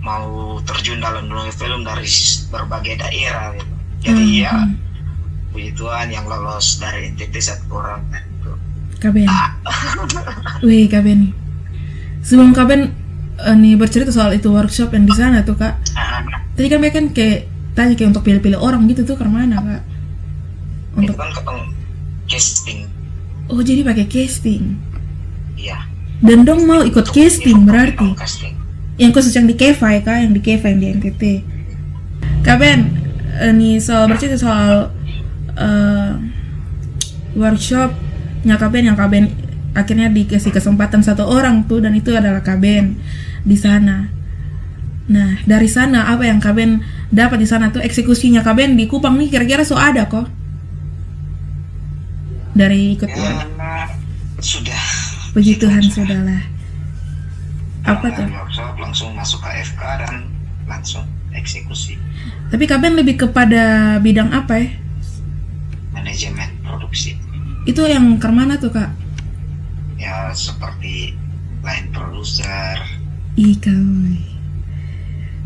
mau 0.00 0.56
terjun 0.64 1.04
dalam 1.04 1.28
dunia 1.28 1.52
film 1.52 1.84
dari 1.84 2.08
berbagai 2.48 2.96
daerah 2.98 3.60
gitu. 3.60 3.74
jadi 4.08 4.24
Hmm, 4.24 4.40
ya 4.40 4.52
hmm. 4.56 4.72
puji 5.52 5.70
Tuhan 5.76 6.08
yang 6.10 6.24
lolos 6.24 6.80
dari 6.80 7.12
NTT 7.12 7.34
satu 7.44 7.76
orang 7.76 8.02
kan 8.08 8.24
gitu. 8.24 8.52
Kaben. 9.04 9.28
Wih 10.66 10.88
Kaben. 10.88 11.36
Sebelum 12.24 12.56
Kaben 12.56 12.88
eh, 13.36 13.56
nih 13.58 13.76
bercerita 13.76 14.08
soal 14.14 14.32
itu 14.32 14.48
workshop 14.48 14.96
yang 14.96 15.04
di 15.04 15.14
sana 15.14 15.44
tuh 15.44 15.60
kak. 15.60 15.81
Tadi 16.52 16.66
kan 16.68 16.78
mereka 16.78 17.00
kan 17.00 17.06
kayak 17.10 17.38
tanya 17.72 17.94
kayak 17.96 18.10
untuk 18.12 18.24
pilih-pilih 18.24 18.60
orang 18.60 18.84
gitu 18.86 19.02
tuh 19.02 19.16
ke 19.16 19.24
mana 19.24 19.56
kak? 19.58 19.82
itu 20.92 21.08
Untuk 21.08 21.16
kan 21.16 21.32
ketemu 21.32 21.62
casting 22.28 22.80
oh 23.48 23.60
jadi 23.64 23.80
pakai 23.80 24.06
casting. 24.06 24.76
iya 25.56 25.88
Dan 26.20 26.44
dong 26.44 26.68
mau 26.68 26.84
ikut 26.84 27.02
Untuk- 27.02 27.16
casting 27.16 27.64
berarti. 27.64 28.08
casting 28.14 28.54
Yang 29.00 29.10
khusus 29.16 29.32
yang 29.32 29.48
di 29.48 29.56
Keva 29.56 29.88
ya 29.88 30.00
kak, 30.04 30.18
yang 30.20 30.32
di 30.36 30.42
Keva 30.44 30.68
yang 30.68 30.78
di 30.78 30.88
NTT. 30.92 31.22
Kaben, 32.44 32.80
eh, 33.40 33.50
nih 33.50 33.80
soal 33.80 34.04
bercerita 34.06 34.36
soal 34.36 34.92
eh, 35.56 36.12
workshop 37.32 37.96
Kaben 38.44 38.84
yang 38.84 38.98
Kaben 38.98 39.32
akhirnya 39.72 40.12
dikasih 40.12 40.52
kesempatan 40.52 41.00
satu 41.00 41.24
orang 41.24 41.64
tuh 41.64 41.80
dan 41.80 41.96
itu 41.96 42.12
adalah 42.12 42.44
Kaben 42.44 43.00
di 43.42 43.56
sana. 43.56 44.12
Nah 45.12 45.36
dari 45.44 45.68
sana 45.68 46.08
apa 46.08 46.24
yang 46.24 46.40
Kaben 46.40 46.80
dapat 47.12 47.36
di 47.36 47.44
sana 47.44 47.68
tuh 47.68 47.84
eksekusinya 47.84 48.40
Kaben 48.40 48.80
di 48.80 48.88
Kupang 48.88 49.20
nih 49.20 49.28
kira-kira 49.28 49.60
so 49.60 49.76
ada 49.76 50.08
kok 50.08 50.24
dari 52.56 52.96
ikut 52.96 53.08
ya 53.12 53.44
sudah 54.40 54.82
Puji 55.32 55.56
Tuhan 55.56 55.80
sudahlah. 55.88 56.44
Apa 57.88 58.12
tuh? 58.12 58.28
Workshop 58.28 58.76
langsung 58.76 59.16
masuk 59.16 59.40
ke 59.40 59.64
FK 59.64 59.80
dan 60.04 60.28
langsung 60.68 61.08
eksekusi 61.32 61.96
Tapi 62.52 62.64
Kaben 62.68 63.00
lebih 63.00 63.16
kepada 63.16 63.96
bidang 63.98 64.28
apa 64.32 64.60
ya? 64.60 64.68
manajemen 65.92 66.52
produksi 66.60 67.16
Itu 67.64 67.88
yang 67.88 68.20
ke 68.20 68.28
mana 68.28 68.56
tuh 68.60 68.72
kak? 68.72 68.92
ya 69.96 70.34
seperti 70.34 71.14
line 71.62 71.88
producer 71.94 72.76
Ih. 73.38 74.31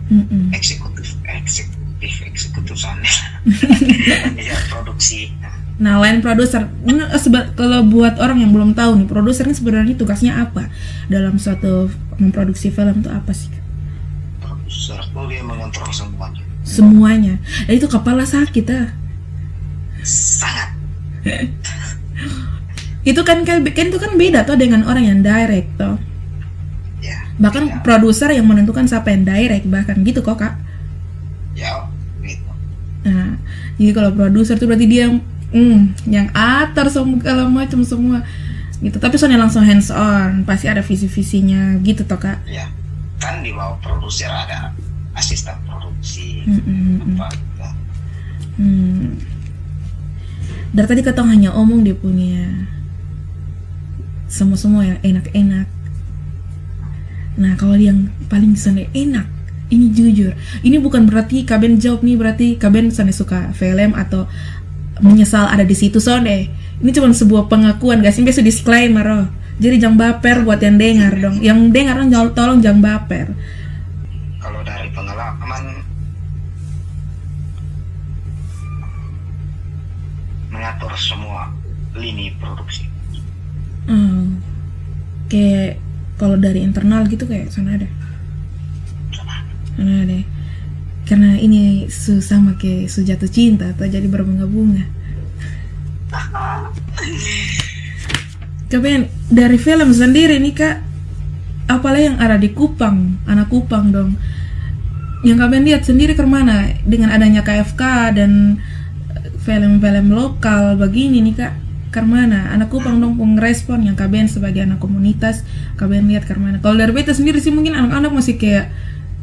Mm-mm. 0.06 0.54
eksekutif 0.54 1.18
eksekutif 1.26 2.12
eksekutif 2.22 2.76
sana 2.78 3.02
ya 4.38 4.54
produksi 4.70 5.32
Nah, 5.76 6.00
line 6.00 6.24
producer, 6.24 6.72
ini 6.88 7.04
seba- 7.20 7.52
kalau 7.52 7.84
buat 7.84 8.16
orang 8.16 8.40
yang 8.40 8.48
belum 8.48 8.72
tahu 8.72 8.96
nih, 8.96 9.08
produser 9.12 9.44
ini 9.44 9.52
sebenarnya 9.52 9.92
tugasnya 9.92 10.32
apa 10.40 10.72
dalam 11.12 11.36
suatu 11.36 11.92
memproduksi 12.16 12.72
film 12.72 13.04
itu 13.04 13.12
apa 13.12 13.28
sih? 13.36 13.52
Produser 14.40 15.04
tuh 15.12 15.28
dia 15.28 15.44
mengontrol 15.44 15.92
semuanya 15.92 16.40
Semuanya. 16.64 17.34
Dan 17.68 17.76
itu 17.76 17.92
kepala 17.92 18.24
sakit 18.24 18.66
ah. 18.72 18.88
sangat 20.00 20.72
Itu 23.06 23.20
kan 23.22 23.44
kan 23.44 23.62
kan 23.62 23.86
itu 23.92 23.98
kan 24.00 24.16
beda 24.18 24.48
tuh 24.48 24.56
dengan 24.58 24.82
orang 24.88 25.04
yang 25.06 25.20
direct 25.20 25.76
tuh. 25.76 26.00
Ya 27.36 27.40
Bahkan 27.44 27.64
beda. 27.68 27.82
produser 27.84 28.32
yang 28.32 28.48
menentukan 28.48 28.88
siapa 28.88 29.12
yang 29.12 29.28
direct 29.28 29.68
bahkan 29.68 30.00
gitu 30.02 30.24
kok 30.24 30.40
kak. 30.40 30.54
ya 31.52 31.84
gitu 32.24 32.48
Nah, 33.06 33.38
jadi 33.76 33.92
kalau 33.92 34.10
produser 34.12 34.56
tuh 34.56 34.66
berarti 34.66 34.86
dia 34.88 35.06
hmm, 35.52 36.08
yang 36.10 36.26
atar 36.34 36.88
segala 36.88 37.46
macam 37.46 37.84
semua 37.84 38.24
gitu. 38.80 38.96
Tapi 38.98 39.14
soalnya 39.16 39.40
langsung 39.40 39.64
hands 39.64 39.88
on, 39.88 40.42
pasti 40.44 40.66
ada 40.68 40.80
visi-visinya 40.84 41.76
gitu 41.80 42.04
toh 42.04 42.18
kak. 42.18 42.40
ya 42.44 42.68
kan 43.16 43.40
di 43.40 43.48
bawah 43.52 43.80
produser 43.80 44.28
ada 44.28 44.72
asisten 45.16 45.56
produksi 45.64 46.44
apa 46.44 47.32
gitu. 47.32 47.68
hmm. 48.60 49.16
dari 50.76 50.86
tadi 50.86 51.00
ketong 51.00 51.32
hanya 51.32 51.56
omong 51.56 51.80
dia 51.80 51.96
punya 51.96 52.68
semua 54.28 54.58
semua 54.60 54.84
yang 54.84 54.98
enak-enak 55.00 55.64
nah 57.36 57.52
kalau 57.54 57.76
yang 57.76 58.08
paling 58.32 58.56
sana 58.56 58.88
enak 58.96 59.28
ini 59.68 59.92
jujur 59.92 60.32
ini 60.64 60.80
bukan 60.80 61.04
berarti 61.04 61.44
kaben 61.44 61.76
jawab 61.76 62.00
nih 62.00 62.16
berarti 62.16 62.48
kaben 62.56 62.88
sana 62.88 63.12
suka 63.12 63.52
film 63.52 63.92
atau 63.92 64.24
menyesal 65.04 65.44
ada 65.48 65.62
di 65.62 65.76
situ 65.76 66.00
sonde 66.00 66.48
ini 66.76 66.90
cuma 66.92 67.08
sebuah 67.08 67.48
pengakuan 67.48 68.04
guys. 68.04 68.20
Ini 68.20 68.28
biasa 68.28 68.44
disclaimer 68.44 69.06
oh. 69.08 69.26
jadi 69.56 69.80
jangan 69.80 69.96
baper 69.96 70.44
buat 70.44 70.60
yang 70.60 70.76
dengar 70.76 71.12
dong. 71.16 71.36
Yang 71.40 71.58
dengar 71.72 71.94
dong 71.96 72.12
tolong 72.36 72.60
jangan 72.60 72.80
baper. 72.84 73.32
Kalau 74.44 74.60
dari 74.60 74.88
pengalaman 74.92 75.80
mengatur 80.52 80.92
semua 81.00 81.48
lini 81.96 82.32
produksi. 82.36 82.84
Hmm. 83.86 84.42
kayak 85.30 85.78
kalau 86.16 86.40
dari 86.40 86.64
internal 86.64 87.04
gitu 87.08 87.28
kayak 87.28 87.52
sana 87.52 87.76
ada? 87.76 87.88
Sana 89.76 90.04
ada 90.04 90.18
karena 91.06 91.38
ini 91.38 91.86
su 91.86 92.18
sama 92.18 92.58
kayak 92.58 92.90
su 92.90 93.06
jatuh 93.06 93.30
cinta 93.30 93.70
atau 93.70 93.86
jadi 93.86 94.10
berbunga-bunga. 94.10 94.82
Kemudian 98.70 99.06
dari 99.30 99.58
film 99.62 99.94
sendiri 99.94 100.42
nih 100.42 100.54
kak. 100.54 100.76
Apalah 101.66 101.98
yang 101.98 102.16
ada 102.18 102.38
di 102.38 102.50
Kupang 102.50 103.22
anak 103.26 103.50
Kupang 103.50 103.94
dong. 103.94 104.18
Yang 105.22 105.38
kalian 105.46 105.64
lihat 105.66 105.82
sendiri 105.86 106.14
ke 106.14 106.22
mana 106.26 106.74
dengan 106.82 107.10
adanya 107.14 107.42
KFK 107.42 107.82
dan 108.14 108.58
film-film 109.46 110.10
lokal 110.10 110.74
begini 110.74 111.22
nih 111.22 111.34
kak 111.38 111.54
ke 111.96 112.04
mana 112.04 112.52
anak 112.52 112.68
Kupang 112.68 113.00
dong 113.00 113.16
respon 113.40 113.80
yang 113.88 113.96
kalian 113.96 114.28
sebagai 114.28 114.60
anak 114.60 114.76
komunitas. 114.76 115.40
Kalian 115.80 116.12
lihat 116.12 116.28
ke 116.28 116.36
mana 116.36 116.60
kalau 116.60 116.76
dari 116.76 116.92
beta 116.92 117.16
sendiri 117.16 117.40
sih 117.40 117.48
mungkin 117.48 117.72
anak-anak 117.72 118.12
masih 118.12 118.36
kayak 118.36 118.68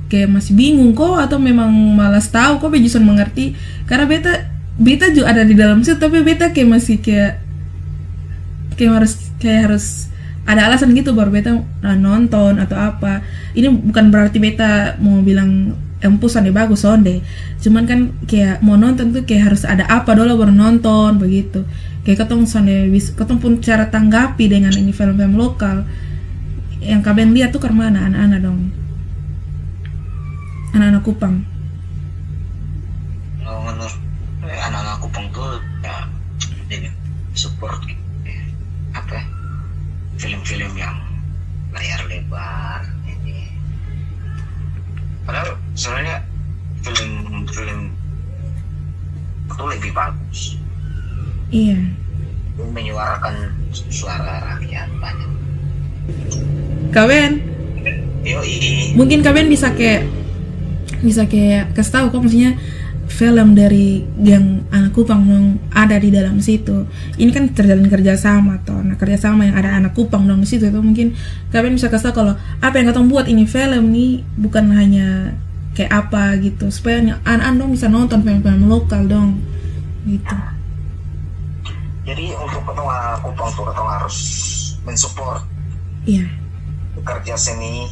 kayak 0.10 0.34
masih 0.34 0.58
bingung 0.58 0.98
kok 0.98 1.22
atau 1.22 1.38
memang 1.38 1.70
malas 1.70 2.34
tahu 2.34 2.58
kok 2.58 2.74
justru 2.82 3.06
mengerti. 3.06 3.54
Karena 3.86 4.10
beta 4.10 4.50
beta 4.74 5.14
juga 5.14 5.38
ada 5.38 5.46
di 5.46 5.54
dalam 5.54 5.86
situ 5.86 6.02
tapi 6.02 6.26
beta 6.26 6.50
kayak 6.50 6.70
masih 6.82 6.98
kayak 6.98 7.38
kayak 8.74 8.92
harus 8.98 9.14
kayak 9.38 9.70
harus 9.70 10.10
ada 10.44 10.66
alasan 10.66 10.98
gitu 10.98 11.14
baru 11.14 11.30
beta 11.30 11.54
nah, 11.86 11.94
nonton 11.94 12.58
atau 12.58 12.74
apa. 12.74 13.22
Ini 13.54 13.70
bukan 13.70 14.10
berarti 14.10 14.42
beta 14.42 14.98
mau 14.98 15.22
bilang 15.22 15.78
empusan 16.04 16.44
deh 16.44 16.52
bagus 16.52 16.84
sonde 16.84 17.24
cuman 17.64 17.88
kan 17.88 18.00
kayak 18.28 18.60
mau 18.60 18.76
nonton 18.76 19.16
tuh 19.16 19.24
kayak 19.24 19.56
harus 19.56 19.64
ada 19.64 19.88
apa 19.88 20.12
dulu 20.12 20.44
baru 20.44 20.52
nonton 20.52 21.16
begitu 21.16 21.64
kayak 22.04 22.28
ketong 22.28 22.44
sonde 22.44 22.92
ketong 23.16 23.40
pun 23.40 23.64
cara 23.64 23.88
tanggapi 23.88 24.52
dengan 24.52 24.76
ini 24.76 24.92
film-film 24.92 25.40
lokal. 25.40 25.88
Yang 26.84 27.02
kalian 27.08 27.32
lihat 27.32 27.56
tuh 27.56 27.64
ke 27.64 27.72
mana? 27.72 28.12
Anak-anak 28.12 28.40
dong. 28.44 28.60
Anak-anak 30.76 31.04
Kupang? 31.08 31.36
Menurut 33.40 33.96
eh, 34.44 34.60
anak-anak 34.68 35.00
Kupang 35.00 35.26
tuh 35.32 35.64
ya 35.80 35.96
ini 36.68 36.92
support 37.32 37.80
ya, 38.28 38.36
apa? 39.00 39.24
Film-film 40.20 40.76
yang 40.76 41.00
layar 41.72 42.04
lebar 42.12 42.84
ini. 43.08 43.48
Padahal 45.24 45.56
sebenarnya 45.72 46.20
film-film 46.84 47.96
itu 49.48 49.64
lebih 49.72 49.92
bagus 49.96 50.63
iya. 51.54 51.78
Menyuarakan 52.58 53.54
suara 53.94 54.58
rakyat 54.58 54.90
banyak. 54.98 55.32
Kalian 56.90 57.34
Yoi. 58.24 58.96
mungkin 58.96 59.20
kalian 59.20 59.52
bisa 59.52 59.76
kayak 59.76 60.08
bisa 61.04 61.28
kayak 61.28 61.76
kasih 61.76 61.92
tahu 62.00 62.06
kok 62.16 62.22
maksudnya 62.24 62.56
film 63.12 63.52
dari 63.52 64.08
yang 64.24 64.64
anak 64.72 64.96
Kupang 64.96 65.28
dong 65.28 65.60
ada 65.76 66.00
di 66.00 66.10
dalam 66.10 66.40
situ. 66.40 66.88
Ini 67.20 67.30
kan 67.36 67.52
terjalin 67.52 67.92
kerjasama 67.92 68.64
toh. 68.64 68.80
Nah 68.80 68.96
kerjasama 68.96 69.44
yang 69.44 69.60
ada 69.60 69.76
anak 69.76 69.94
Kupang 69.94 70.24
dong 70.24 70.42
di 70.42 70.48
situ 70.48 70.72
itu 70.72 70.80
mungkin 70.80 71.14
kalian 71.52 71.76
bisa 71.76 71.92
kasih 71.92 72.10
tahu 72.10 72.24
kalau 72.24 72.34
apa 72.64 72.76
yang 72.80 72.90
katong 72.90 73.12
buat 73.12 73.28
ini 73.28 73.44
film 73.44 73.92
nih 73.92 74.24
bukan 74.40 74.72
hanya 74.72 75.36
kayak 75.76 75.92
apa 75.92 76.40
gitu. 76.40 76.72
Supaya 76.72 77.20
anak-anak 77.28 77.60
dong 77.60 77.72
bisa 77.76 77.88
nonton 77.92 78.24
film-film 78.24 78.72
lokal 78.72 79.04
dong 79.06 79.44
gitu 80.08 80.36
jadi 82.04 82.36
untuk 82.36 82.68
anak 82.68 83.16
Kupang 83.24 83.48
ketong 83.56 83.90
harus 83.90 84.18
mensupport 84.84 85.40
iya. 86.04 86.28
kerja 87.00 87.40
seni 87.40 87.88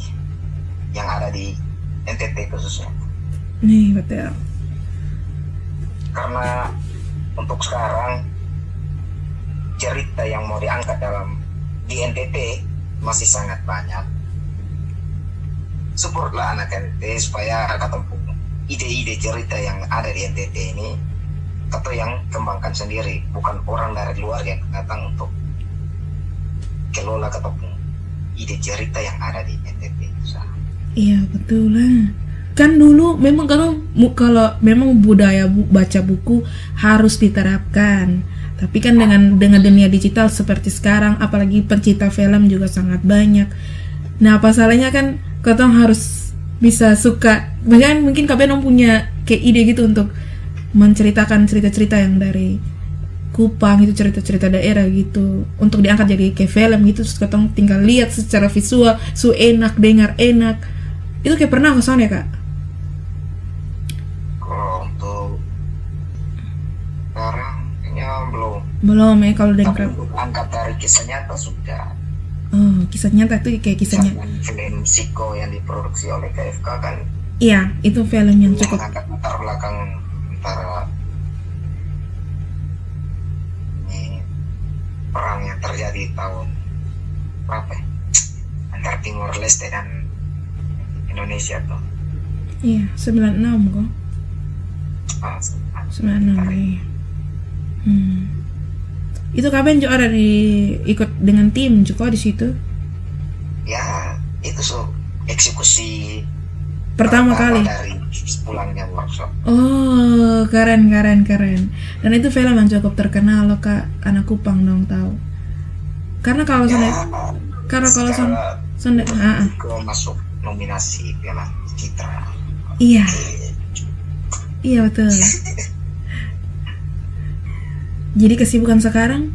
yang 0.92 1.08
ada 1.08 1.32
di 1.32 1.56
NTT 2.04 2.52
khususnya. 2.52 2.92
Nih 3.64 3.96
betul. 3.96 4.28
Karena 6.12 6.68
untuk 7.40 7.56
sekarang 7.64 8.28
cerita 9.80 10.28
yang 10.28 10.44
mau 10.44 10.60
diangkat 10.60 11.00
dalam 11.00 11.40
di 11.88 12.04
NTT 12.04 12.60
masih 13.00 13.24
sangat 13.24 13.64
banyak. 13.64 14.04
Supportlah 15.96 16.52
anak 16.52 16.68
NTT 16.68 17.16
supaya 17.16 17.80
ketemu 17.80 18.16
ide-ide 18.68 19.14
cerita 19.16 19.56
yang 19.56 19.80
ada 19.88 20.12
di 20.12 20.20
NTT 20.28 20.56
ini 20.76 21.11
atau 21.72 21.90
yang 21.90 22.20
kembangkan 22.28 22.70
sendiri 22.76 23.24
bukan 23.32 23.56
orang 23.64 23.96
dari 23.96 24.20
luar 24.20 24.44
yang 24.44 24.60
datang 24.68 25.08
untuk 25.08 25.32
kelola 26.92 27.32
ketemu 27.32 27.68
ide 28.36 28.56
cerita 28.60 29.00
yang 29.00 29.16
ada 29.16 29.40
di 29.44 29.56
NTT 29.56 30.12
iya 30.98 31.24
betul 31.32 31.72
lah. 31.72 32.12
Kan 32.52 32.76
dulu 32.76 33.16
memang 33.16 33.48
kalau 33.48 33.80
kalau 34.12 34.60
memang 34.60 35.00
budaya 35.00 35.48
bu, 35.48 35.64
baca 35.72 36.00
buku 36.04 36.44
harus 36.76 37.16
diterapkan. 37.16 38.20
Tapi 38.60 38.78
kan 38.78 38.94
dengan 38.94 39.40
dengan 39.40 39.64
dunia 39.64 39.88
digital 39.88 40.28
seperti 40.28 40.68
sekarang 40.68 41.18
apalagi 41.18 41.64
pencipta 41.64 42.12
film 42.12 42.46
juga 42.46 42.68
sangat 42.68 43.00
banyak. 43.02 43.48
Nah 44.20 44.38
apa 44.38 44.52
salahnya 44.52 44.92
kan 44.92 45.18
ketong 45.40 45.80
harus 45.80 46.30
bisa 46.62 46.94
suka 46.94 47.50
bahkan 47.66 48.06
mungkin 48.06 48.30
kalian 48.30 48.62
punya 48.62 49.10
kayak 49.26 49.42
ide 49.42 49.60
gitu 49.74 49.82
untuk 49.88 50.14
menceritakan 50.72 51.48
cerita-cerita 51.48 52.00
yang 52.00 52.20
dari 52.20 52.60
Kupang 53.32 53.80
itu 53.80 53.96
cerita-cerita 53.96 54.52
daerah 54.52 54.84
gitu 54.92 55.48
untuk 55.56 55.80
diangkat 55.80 56.04
jadi 56.04 56.36
kayak 56.36 56.52
film 56.52 56.84
gitu 56.84 57.00
terus 57.00 57.16
ketong 57.16 57.48
tinggal 57.56 57.80
lihat 57.80 58.12
secara 58.12 58.52
visual 58.52 59.00
su 59.16 59.32
enak 59.32 59.80
dengar 59.80 60.12
enak. 60.20 60.60
Itu 61.24 61.40
kayak 61.40 61.48
pernah 61.48 61.72
ke 61.72 61.80
sana 61.80 62.04
ya 62.04 62.10
kak? 62.12 62.26
Belum. 68.32 68.60
Belum 68.84 69.16
ya 69.24 69.32
kalau 69.32 69.52
dari 69.56 69.68
angkat 70.12 70.46
dari 70.52 70.74
kisah 70.76 71.04
nyata 71.08 71.32
sudah. 71.32 71.96
Oh 72.52 72.84
kisah 72.92 73.08
nyata 73.08 73.40
itu 73.40 73.64
kayak 73.64 73.80
kisahnya 73.80 74.12
film 74.44 74.84
Siko 74.84 75.32
yang 75.32 75.48
diproduksi 75.56 76.12
oleh 76.12 76.28
KFK 76.36 76.68
kan. 76.84 77.00
Iya 77.40 77.72
itu 77.80 78.04
film 78.04 78.36
yang 78.36 78.52
cukup 78.60 78.76
angkat 78.76 79.08
latar 79.08 79.40
belakang 79.40 79.76
antara 80.42 80.90
ini 83.86 84.18
perang 85.14 85.40
yang 85.46 85.58
terjadi 85.62 86.02
tahun 86.18 86.50
berapa 87.46 87.70
ya? 87.70 87.82
antara 88.74 88.98
Timur 89.06 89.30
Leste 89.38 89.70
dan 89.70 89.86
Indonesia 91.06 91.62
tuh 91.70 91.78
iya 92.66 92.90
96 92.98 93.70
kok 93.70 93.88
ah, 95.22 95.38
96 95.94 96.50
iya 96.50 96.82
Hmm. 97.82 98.30
Itu 99.34 99.48
kapan 99.50 99.82
juga 99.82 99.98
ada 99.98 100.08
di 100.12 100.30
ikut 100.86 101.18
dengan 101.18 101.50
tim 101.50 101.82
juga 101.82 102.06
di 102.12 102.18
situ? 102.20 102.54
Ya, 103.66 104.18
itu 104.42 104.62
so 104.62 104.90
eksekusi 105.26 106.22
pertama, 106.98 107.34
kali 107.34 107.62
dari 107.62 107.94
pulangnya 108.44 108.84
workshop. 108.92 109.32
Oh, 109.48 110.44
keren 110.52 110.92
keren 110.92 111.24
keren. 111.24 111.72
Dan 112.04 112.10
itu 112.12 112.28
film 112.28 112.54
yang 112.54 112.68
cukup 112.68 112.92
terkenal 112.94 113.48
loh 113.48 113.58
kak, 113.58 113.88
anak 114.04 114.28
Kupang 114.28 114.62
dong 114.62 114.84
tahu. 114.84 115.16
Karena 116.22 116.46
kalau 116.46 116.70
ya, 116.70 116.78
karena 117.66 117.88
kalau 117.90 118.10
sonde, 118.78 119.02
ah, 119.16 119.42
masuk 119.82 120.14
nominasi 120.44 121.16
Piala 121.18 121.48
Citra. 121.74 122.30
Iya. 122.78 123.06
Iya 124.62 124.86
betul. 124.86 125.10
jadi 128.12 128.34
kesibukan 128.36 128.78
sekarang 128.78 129.32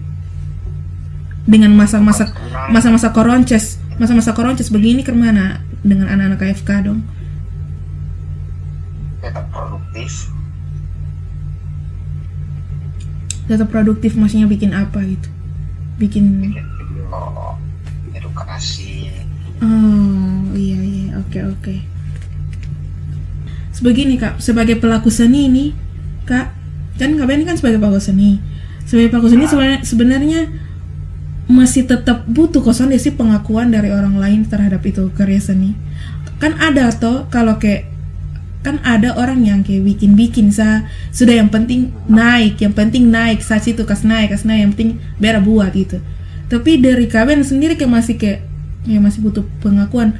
dengan 1.48 1.74
masa-masa 1.74 2.30
masa-masa 2.70 3.10
koronces 3.16 3.82
masa-masa 3.98 4.36
koronces 4.38 4.70
begini 4.70 5.02
ke 5.02 5.16
mana 5.16 5.63
dengan 5.82 6.12
anak-anak 6.12 6.40
KFK 6.44 6.70
dong 6.86 7.02
tetap 9.28 9.46
produktif. 9.52 10.32
Tetap 13.48 13.68
produktif 13.68 14.16
maksudnya 14.16 14.48
bikin 14.48 14.72
apa 14.72 15.04
gitu? 15.04 15.30
Bikin 16.00 16.48
bikin 16.48 16.63
video 16.80 17.56
edukasi. 18.16 19.12
Oh 19.60 20.56
iya 20.56 20.80
iya 20.80 21.20
oke 21.20 21.40
oke. 21.56 21.76
Sebegini 23.76 24.16
kak 24.16 24.40
sebagai 24.40 24.80
pelaku 24.80 25.12
seni 25.12 25.52
ini 25.52 25.66
kak 26.24 26.56
kan 26.98 27.13
kak 27.20 27.28
Ben 27.28 27.44
kan 27.44 27.60
sebagai 27.60 27.84
pelaku 27.84 28.00
seni. 28.00 28.40
Sebagai 28.88 29.12
pelaku 29.12 29.28
seni 29.36 29.44
sebenarnya 29.44 29.80
sebenarnya 29.84 30.42
masih 31.48 31.88
tetap 31.88 32.28
butuh 32.28 32.60
kosan 32.60 32.92
sih 33.00 33.16
pengakuan 33.16 33.72
dari 33.72 33.88
orang 33.88 34.20
lain 34.20 34.44
terhadap 34.48 34.84
itu 34.84 35.08
karya 35.16 35.40
seni. 35.40 35.76
Kan 36.44 36.60
ada 36.60 36.92
toh 36.92 37.26
kalau 37.32 37.56
kayak 37.56 37.96
kan 38.67 38.84
ada 38.84 39.15
orang 39.15 39.47
yang 39.47 39.63
kayak 39.63 39.88
bikin-bikin 39.88 40.51
sa. 40.51 40.84
Sudah 41.15 41.39
yang 41.39 41.47
penting 41.47 41.95
naik 42.12 42.60
yang 42.60 42.75
penting 42.75 43.08
naik 43.08 43.39
saat 43.39 43.63
itu 43.63 43.88
kas 43.88 44.03
naik 44.03 44.36
kas 44.36 44.43
naik 44.43 44.67
yang 44.67 44.71
penting 44.75 44.91
biar 45.23 45.39
buat 45.39 45.71
gitu. 45.71 46.03
Tapi 46.51 46.84
dari 46.84 47.08
kalian 47.08 47.47
sendiri 47.47 47.80
kayak 47.80 47.91
masih 47.91 48.19
kayak 48.19 48.43
ya 48.84 48.99
masih 48.99 49.23
butuh 49.23 49.47
pengakuan 49.63 50.19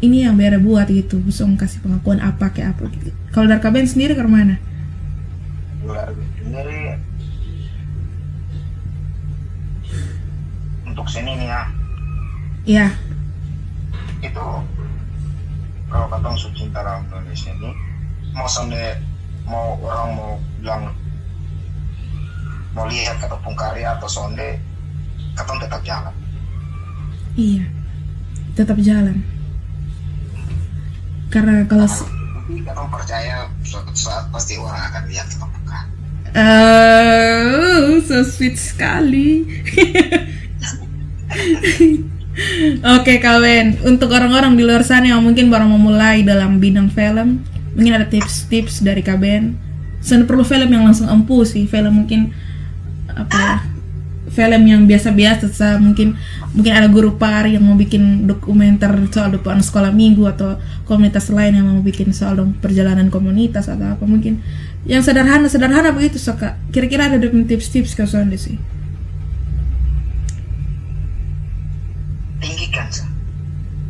ini 0.00 0.24
yang 0.24 0.40
biar 0.40 0.56
buat 0.56 0.88
gitu. 0.88 1.20
Bisa 1.20 1.44
kasih 1.44 1.84
pengakuan 1.84 2.24
apa 2.24 2.48
kayak 2.48 2.80
apa 2.80 2.88
gitu. 2.96 3.12
Kalau 3.36 3.44
dari 3.44 3.60
kalian 3.60 3.84
sendiri 3.84 4.16
ke 4.16 4.24
mana? 4.24 4.56
Dari 6.48 6.96
untuk 10.88 11.04
seni 11.12 11.36
nih 11.36 11.48
ya. 11.52 11.62
Ya 12.64 12.88
itu 14.24 14.46
kalau 15.94 16.10
katong 16.10 16.34
cinta 16.58 16.82
dalam 16.82 17.06
Indonesia 17.06 17.54
ini 17.54 17.70
mau 18.34 18.50
sampai 18.50 18.98
mau 19.46 19.78
orang 19.78 20.10
mau 20.18 20.32
bilang 20.58 20.90
mau 22.74 22.90
lihat 22.90 23.22
ataupun 23.22 23.54
karya 23.54 23.94
atau 23.94 24.10
sonde 24.10 24.58
katong 25.38 25.62
tetap 25.62 25.78
jalan? 25.86 26.10
Iya 27.38 27.62
tetap 28.58 28.74
jalan. 28.82 29.22
Karena 31.30 31.62
kalau 31.70 31.86
katong 32.46 32.90
percaya 32.90 33.46
suatu 33.62 33.94
saat 33.94 34.26
pasti 34.34 34.58
orang 34.58 34.90
akan 34.90 35.02
lihat 35.06 35.30
katong 35.30 35.52
bukan 35.62 35.86
Oh, 36.34 38.02
so 38.02 38.26
sweet 38.26 38.58
sekali. 38.58 39.46
Oke 42.98 43.22
kawan, 43.22 43.86
untuk 43.86 44.10
orang-orang 44.10 44.58
di 44.58 44.66
luar 44.66 44.82
sana 44.82 45.14
yang 45.14 45.22
mungkin 45.22 45.54
baru 45.54 45.70
memulai 45.70 46.26
dalam 46.26 46.58
bidang 46.58 46.90
film, 46.90 47.46
mungkin 47.78 47.92
ada 47.94 48.10
tips-tips 48.10 48.82
dari 48.82 49.06
Kaben. 49.06 49.54
Sen 50.02 50.26
perlu 50.26 50.42
film 50.42 50.66
yang 50.66 50.82
langsung 50.82 51.06
empu 51.06 51.46
sih, 51.46 51.70
film 51.70 52.02
mungkin 52.02 52.34
apa 53.14 53.38
ya, 53.38 53.56
film 54.34 54.62
yang 54.66 54.82
biasa-biasa 54.90 55.46
sa 55.54 55.78
mungkin 55.78 56.18
mungkin 56.58 56.72
ada 56.74 56.90
guru 56.90 57.14
pari 57.14 57.54
yang 57.54 57.62
mau 57.62 57.78
bikin 57.78 58.26
dokumenter 58.26 58.90
soal 59.14 59.30
depan 59.30 59.62
sekolah 59.62 59.94
minggu 59.94 60.26
atau 60.26 60.58
komunitas 60.90 61.30
lain 61.30 61.54
yang 61.54 61.66
mau 61.70 61.86
bikin 61.86 62.10
soal 62.10 62.34
perjalanan 62.58 63.14
komunitas 63.14 63.70
atau 63.70 63.94
apa 63.94 64.02
mungkin. 64.02 64.42
Yang 64.84 65.06
sederhana 65.06 65.46
sederhana 65.46 65.94
begitu 65.94 66.18
suka 66.18 66.58
kira-kira 66.74 67.08
ada 67.08 67.22
tips-tips 67.22 67.94
kau 67.94 68.10
sih 68.10 68.58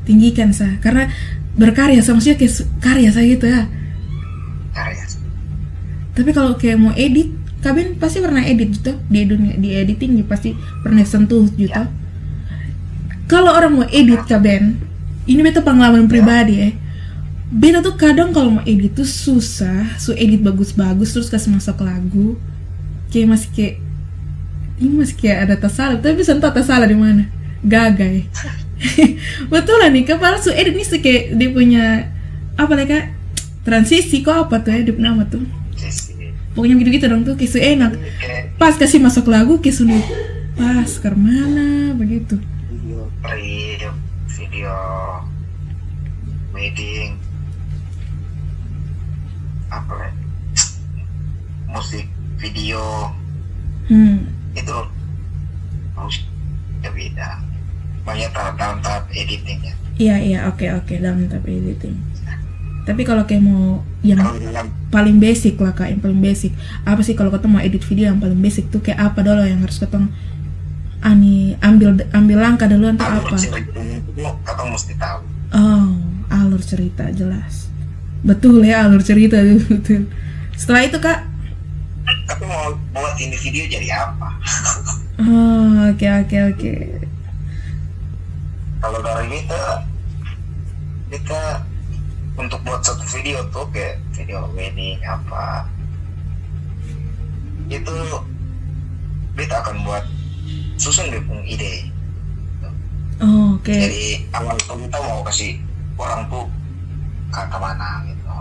tinggikan 0.05 0.53
sa. 0.55 0.79
Karena 0.81 1.09
berkarya 1.55 2.01
sama 2.01 2.21
maksudnya 2.21 2.39
kayak 2.39 2.55
karya 2.81 3.11
saya 3.11 3.27
gitu 3.29 3.47
ya? 3.49 3.63
Karya. 4.75 5.05
Tapi 6.15 6.31
kalau 6.31 6.55
kayak 6.55 6.79
mau 6.79 6.95
edit 6.95 7.35
kalian 7.65 7.97
pasti 7.99 8.23
pernah 8.23 8.45
edit 8.45 8.69
gitu. 8.79 8.93
Di 9.11 9.27
dunia 9.27 9.57
di 9.59 9.75
editing 9.75 10.21
ya 10.21 10.25
pasti 10.29 10.55
pernah 10.85 11.03
sentuh 11.03 11.49
gitu. 11.59 11.83
Kalau 13.27 13.51
orang 13.51 13.73
mau 13.73 13.87
edit 13.89 14.23
kalian 14.29 14.79
ini 15.25 15.41
beta 15.41 15.65
pengalaman 15.65 16.07
pribadi 16.07 16.55
ya. 16.61 16.71
Beta 17.55 17.81
tuh 17.81 17.97
kadang 17.97 18.35
kalau 18.35 18.61
mau 18.61 18.65
edit 18.67 18.93
tuh 18.93 19.07
susah 19.09 19.97
su 19.97 20.13
edit 20.15 20.45
bagus-bagus 20.45 21.17
terus 21.17 21.33
kasih 21.33 21.57
masuk 21.57 21.81
lagu. 21.83 22.37
Kayak 23.09 23.39
masih 23.39 23.51
kayak 23.55 23.75
ini 24.75 24.95
masih 25.01 25.17
kayak 25.17 25.39
ada 25.49 25.55
tersalah 25.57 25.97
tapi 26.03 26.19
bisa 26.19 26.35
entah 26.35 26.53
tersalah 26.53 26.87
di 26.87 26.99
mana. 26.99 27.31
Gagai 27.65 28.29
betul 29.53 29.77
lah 29.79 29.89
nih 29.91 30.05
kepala 30.07 30.39
su 30.39 30.51
edit 30.51 30.75
nih 30.75 30.87
sih 30.87 31.01
kayak 31.01 31.39
dia 31.39 31.49
punya 31.51 31.85
apa 32.59 32.73
kak? 32.87 33.05
Transisi 33.65 34.21
kok 34.21 34.49
apa 34.49 34.61
tuh 34.61 34.77
ya 34.77 34.81
dia 34.85 34.95
punya 34.95 35.15
nama 35.15 35.25
tuh? 35.25 35.43
Pokoknya 36.55 36.79
gitu-gitu 36.79 37.07
dong 37.11 37.27
tuh 37.27 37.35
kisu 37.35 37.59
enak. 37.59 37.99
Kayak 38.23 38.55
pas 38.61 38.75
kasih 38.79 39.03
masuk 39.03 39.27
lagu 39.27 39.59
kisu 39.59 39.89
nih 39.89 40.05
pas 40.55 40.87
ke 40.87 41.11
mana? 41.15 41.95
Begitu. 41.99 42.39
Video 43.25 43.91
video 44.31 44.75
wedding 46.53 47.19
apa 49.73 49.95
ya? 49.99 50.11
Musik 51.75 52.07
video. 52.39 53.11
Hmm. 53.91 54.31
Itu 54.55 54.87
harus 55.99 56.17
beda 56.85 57.54
banyak 58.05 58.31
tahap 58.31 58.55
dalam 58.61 58.79
tahap 58.85 59.05
editingnya 59.11 59.73
iya 59.99 60.17
iya 60.19 60.39
oke 60.51 60.67
oke 60.83 60.95
dalam 60.99 61.27
tahap 61.31 61.47
editing. 61.47 61.95
Tapi 62.85 63.01
kalau 63.01 63.25
kayak 63.25 63.41
mau 63.41 63.81
yang 64.05 64.21
dalam 64.21 64.69
paling 64.93 65.17
basic 65.17 65.57
lah 65.57 65.73
kak 65.73 65.89
yang 65.89 66.05
paling 66.05 66.21
basic. 66.21 66.53
Apa 66.85 67.01
sih 67.01 67.17
kalau 67.17 67.33
ketemu 67.33 67.57
mau 67.57 67.63
edit 67.65 67.83
video 67.89 68.13
yang 68.13 68.21
paling 68.21 68.37
basic 68.37 68.69
tuh 68.69 68.85
kayak 68.85 69.01
apa 69.01 69.25
dulu 69.25 69.41
yang 69.41 69.65
harus 69.65 69.81
ketemu? 69.81 70.13
Ani 71.01 71.57
ambil 71.65 71.97
ambil 72.13 72.39
langkah 72.45 72.69
duluan 72.69 72.97
tuh 73.01 73.09
alur 73.09 73.25
apa? 73.25 73.37
katong 74.45 74.69
mesti 74.73 74.93
tahu. 75.01 75.21
Oh 75.57 75.97
alur 76.29 76.61
cerita 76.61 77.09
jelas. 77.09 77.73
Betul 78.21 78.69
ya 78.69 78.85
alur 78.85 79.01
cerita 79.01 79.41
betul 79.41 80.13
setelah 80.53 80.85
itu 80.85 81.01
kak? 81.01 81.25
Tapi 82.05 82.45
mau 82.45 82.69
buat 82.93 83.17
ini 83.17 83.37
video 83.41 83.65
jadi 83.65 83.89
apa? 83.97 84.29
Oh 85.25 85.89
oke 85.89 86.05
oke 86.05 86.37
oke 86.53 86.73
kalau 88.85 89.01
dari 89.01 89.41
kita 89.41 89.81
kita 91.09 91.43
untuk 92.37 92.61
buat 92.69 92.85
satu 92.85 93.01
video 93.17 93.41
tuh 93.49 93.65
kayak 93.73 93.97
video 94.13 94.45
wedding 94.53 95.01
apa. 95.09 95.65
Itu 97.73 97.97
kita 99.41 99.65
akan 99.65 99.89
buat 99.89 100.05
susun 100.77 101.09
dia 101.09 101.25
punya 101.25 101.49
ide. 101.49 101.75
Oh 103.25 103.57
oke. 103.57 103.73
Jadi 103.73 104.29
awal 104.37 104.53
tuh 104.69 104.77
kita 104.77 105.01
mau 105.01 105.25
kasih 105.25 105.57
orang 105.97 106.29
tuh 106.29 106.45
ke 107.33 107.41
ke 107.41 107.57
mana 107.57 108.05
gitu. 108.05 108.37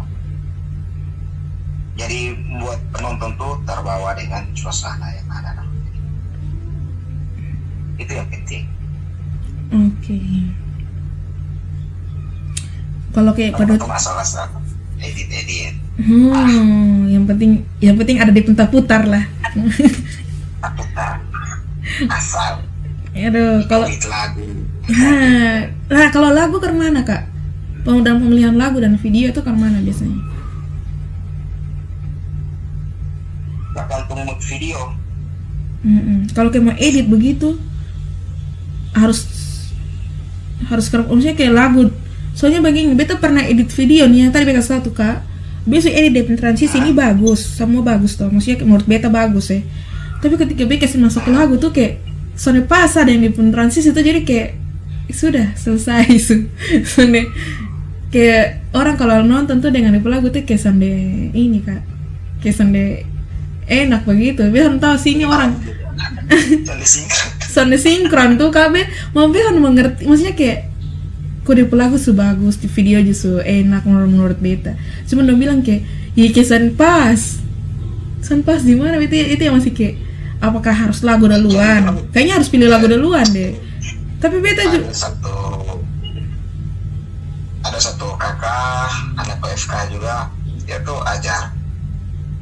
Jadi 2.03 2.19
buat 2.59 2.83
penonton 2.91 3.31
tuh 3.39 3.63
terbawa 3.63 4.11
dengan 4.11 4.43
suasana 4.59 5.07
yang 5.07 5.31
ada. 5.31 5.63
Itu 7.95 8.11
yang 8.11 8.27
penting 8.27 8.82
Oke. 9.73 10.17
Kalau 13.13 13.31
kayak 13.33 13.57
pada 13.57 13.77
masalah 13.77 14.25
edit 15.03 15.29
edit 15.29 15.73
hmm, 15.99 17.11
yang 17.11 17.27
penting 17.27 17.67
yang 17.83 17.95
penting 17.99 18.17
ada 18.23 18.31
di 18.31 18.41
putar 18.41 19.03
lah. 19.05 19.23
putar 20.63 21.19
asal 22.07 22.63
Aduh, 23.13 23.61
kalau 23.69 23.85
lagu 23.85 24.41
nah, 24.89 25.69
nah 25.85 26.07
kalau 26.09 26.33
lagu 26.33 26.57
ke 26.57 26.65
mana 26.73 27.05
kak? 27.05 27.29
Dalam 27.85 28.25
pemilihan 28.25 28.57
lagu 28.57 28.81
dan 28.81 28.97
video 28.97 29.29
itu 29.29 29.41
ke 29.43 29.51
mana 29.53 29.77
biasanya? 29.83 30.17
tergantung 33.73 34.37
video 34.49 34.79
Mm-mm. 35.83 36.31
Kalau 36.31 36.47
kayak 36.47 36.63
mau 36.63 36.77
edit 36.79 37.11
begitu 37.11 37.59
harus 38.95 39.42
harus 40.69 40.87
ke 40.87 40.97
maksudnya 40.99 41.35
kayak 41.35 41.53
lagu. 41.53 41.89
Soalnya 42.33 42.65
begini, 42.65 42.97
beta 42.97 43.15
pernah 43.21 43.45
edit 43.45 43.69
video 43.69 44.09
nih 44.09 44.25
yang 44.27 44.31
tadi 44.33 44.43
beta 44.49 44.63
satu 44.63 44.89
kak. 44.89 45.21
Besok 45.63 45.93
edit 45.95 46.11
dari 46.27 46.35
transisi 46.35 46.75
ini 46.75 46.91
bagus, 46.91 47.39
semua 47.39 47.85
bagus 47.85 48.19
tuh. 48.19 48.27
Maksudnya 48.27 48.59
kayak 48.59 48.67
menurut 48.67 48.87
beta 48.89 49.07
bagus 49.07 49.53
ya. 49.53 49.61
Tapi 50.19 50.35
ketika 50.35 50.63
beta 50.65 50.87
kasih 50.87 50.99
masuk 50.99 51.23
lagu 51.29 51.55
tuh 51.61 51.71
kayak 51.71 52.03
soalnya 52.33 52.65
pas 52.65 52.89
ada 52.97 53.07
yang 53.13 53.29
di 53.29 53.31
transisi 53.31 53.93
itu 53.93 54.01
jadi 54.01 54.25
kayak 54.25 54.49
sudah 55.13 55.55
selesai 55.55 56.09
su. 56.27 56.49
Soalnya 56.83 57.29
kayak 58.09 58.73
orang 58.75 58.95
kalau 58.97 59.21
nonton 59.23 59.61
tuh 59.61 59.71
dengan 59.71 59.95
lagu 59.95 60.33
tuh 60.33 60.43
kayak 60.43 60.59
sonde 60.59 60.91
ini 61.31 61.61
kak, 61.63 61.81
kayak 62.43 62.55
sonde 62.57 63.05
enak 63.69 64.03
begitu. 64.03 64.43
Biar 64.51 64.73
tahu 64.81 64.97
sini 64.99 65.23
orang 65.23 65.55
sound 67.53 67.77
sinkron 67.77 68.41
tuh 68.41 68.49
kabe 68.49 68.89
mau 69.13 69.29
kan 69.29 69.53
mengerti. 69.53 70.09
Maksudnya 70.09 70.33
kayak 70.33 70.73
kode 71.45 71.69
pelaku 71.69 72.01
sebagus 72.01 72.57
di 72.57 72.65
video 72.65 72.97
justru 73.05 73.37
enak 73.45 73.85
menurut 73.85 74.09
menurut 74.09 74.37
beta. 74.41 74.73
Cuma 75.05 75.21
dong 75.21 75.37
bilang 75.37 75.61
kayak 75.61 75.85
ya 76.17 76.33
kayak 76.33 76.73
pas. 76.73 77.37
Sound 78.25 78.41
pas 78.41 78.65
di 78.65 78.73
mana? 78.73 78.97
Itu 78.97 79.13
itu 79.13 79.41
yang 79.45 79.61
masih 79.61 79.69
kayak 79.69 80.01
apakah 80.41 80.73
harus 80.73 81.05
lagu 81.05 81.29
duluan? 81.29 82.09
Kayaknya 82.09 82.33
harus 82.41 82.49
pilih 82.49 82.65
lagu 82.65 82.89
duluan 82.89 83.27
deh. 83.29 83.53
Tapi 84.17 84.41
beta 84.41 84.65
juga 84.73 84.89
ada 84.89 84.97
satu 84.97 85.35
ada 87.63 87.79
satu 87.79 88.07
kakak 88.17 88.91
anak 89.21 89.37
PFK 89.39 89.73
juga 89.93 90.31
dia 90.65 90.79
tuh 90.81 90.99
ajar. 91.05 91.53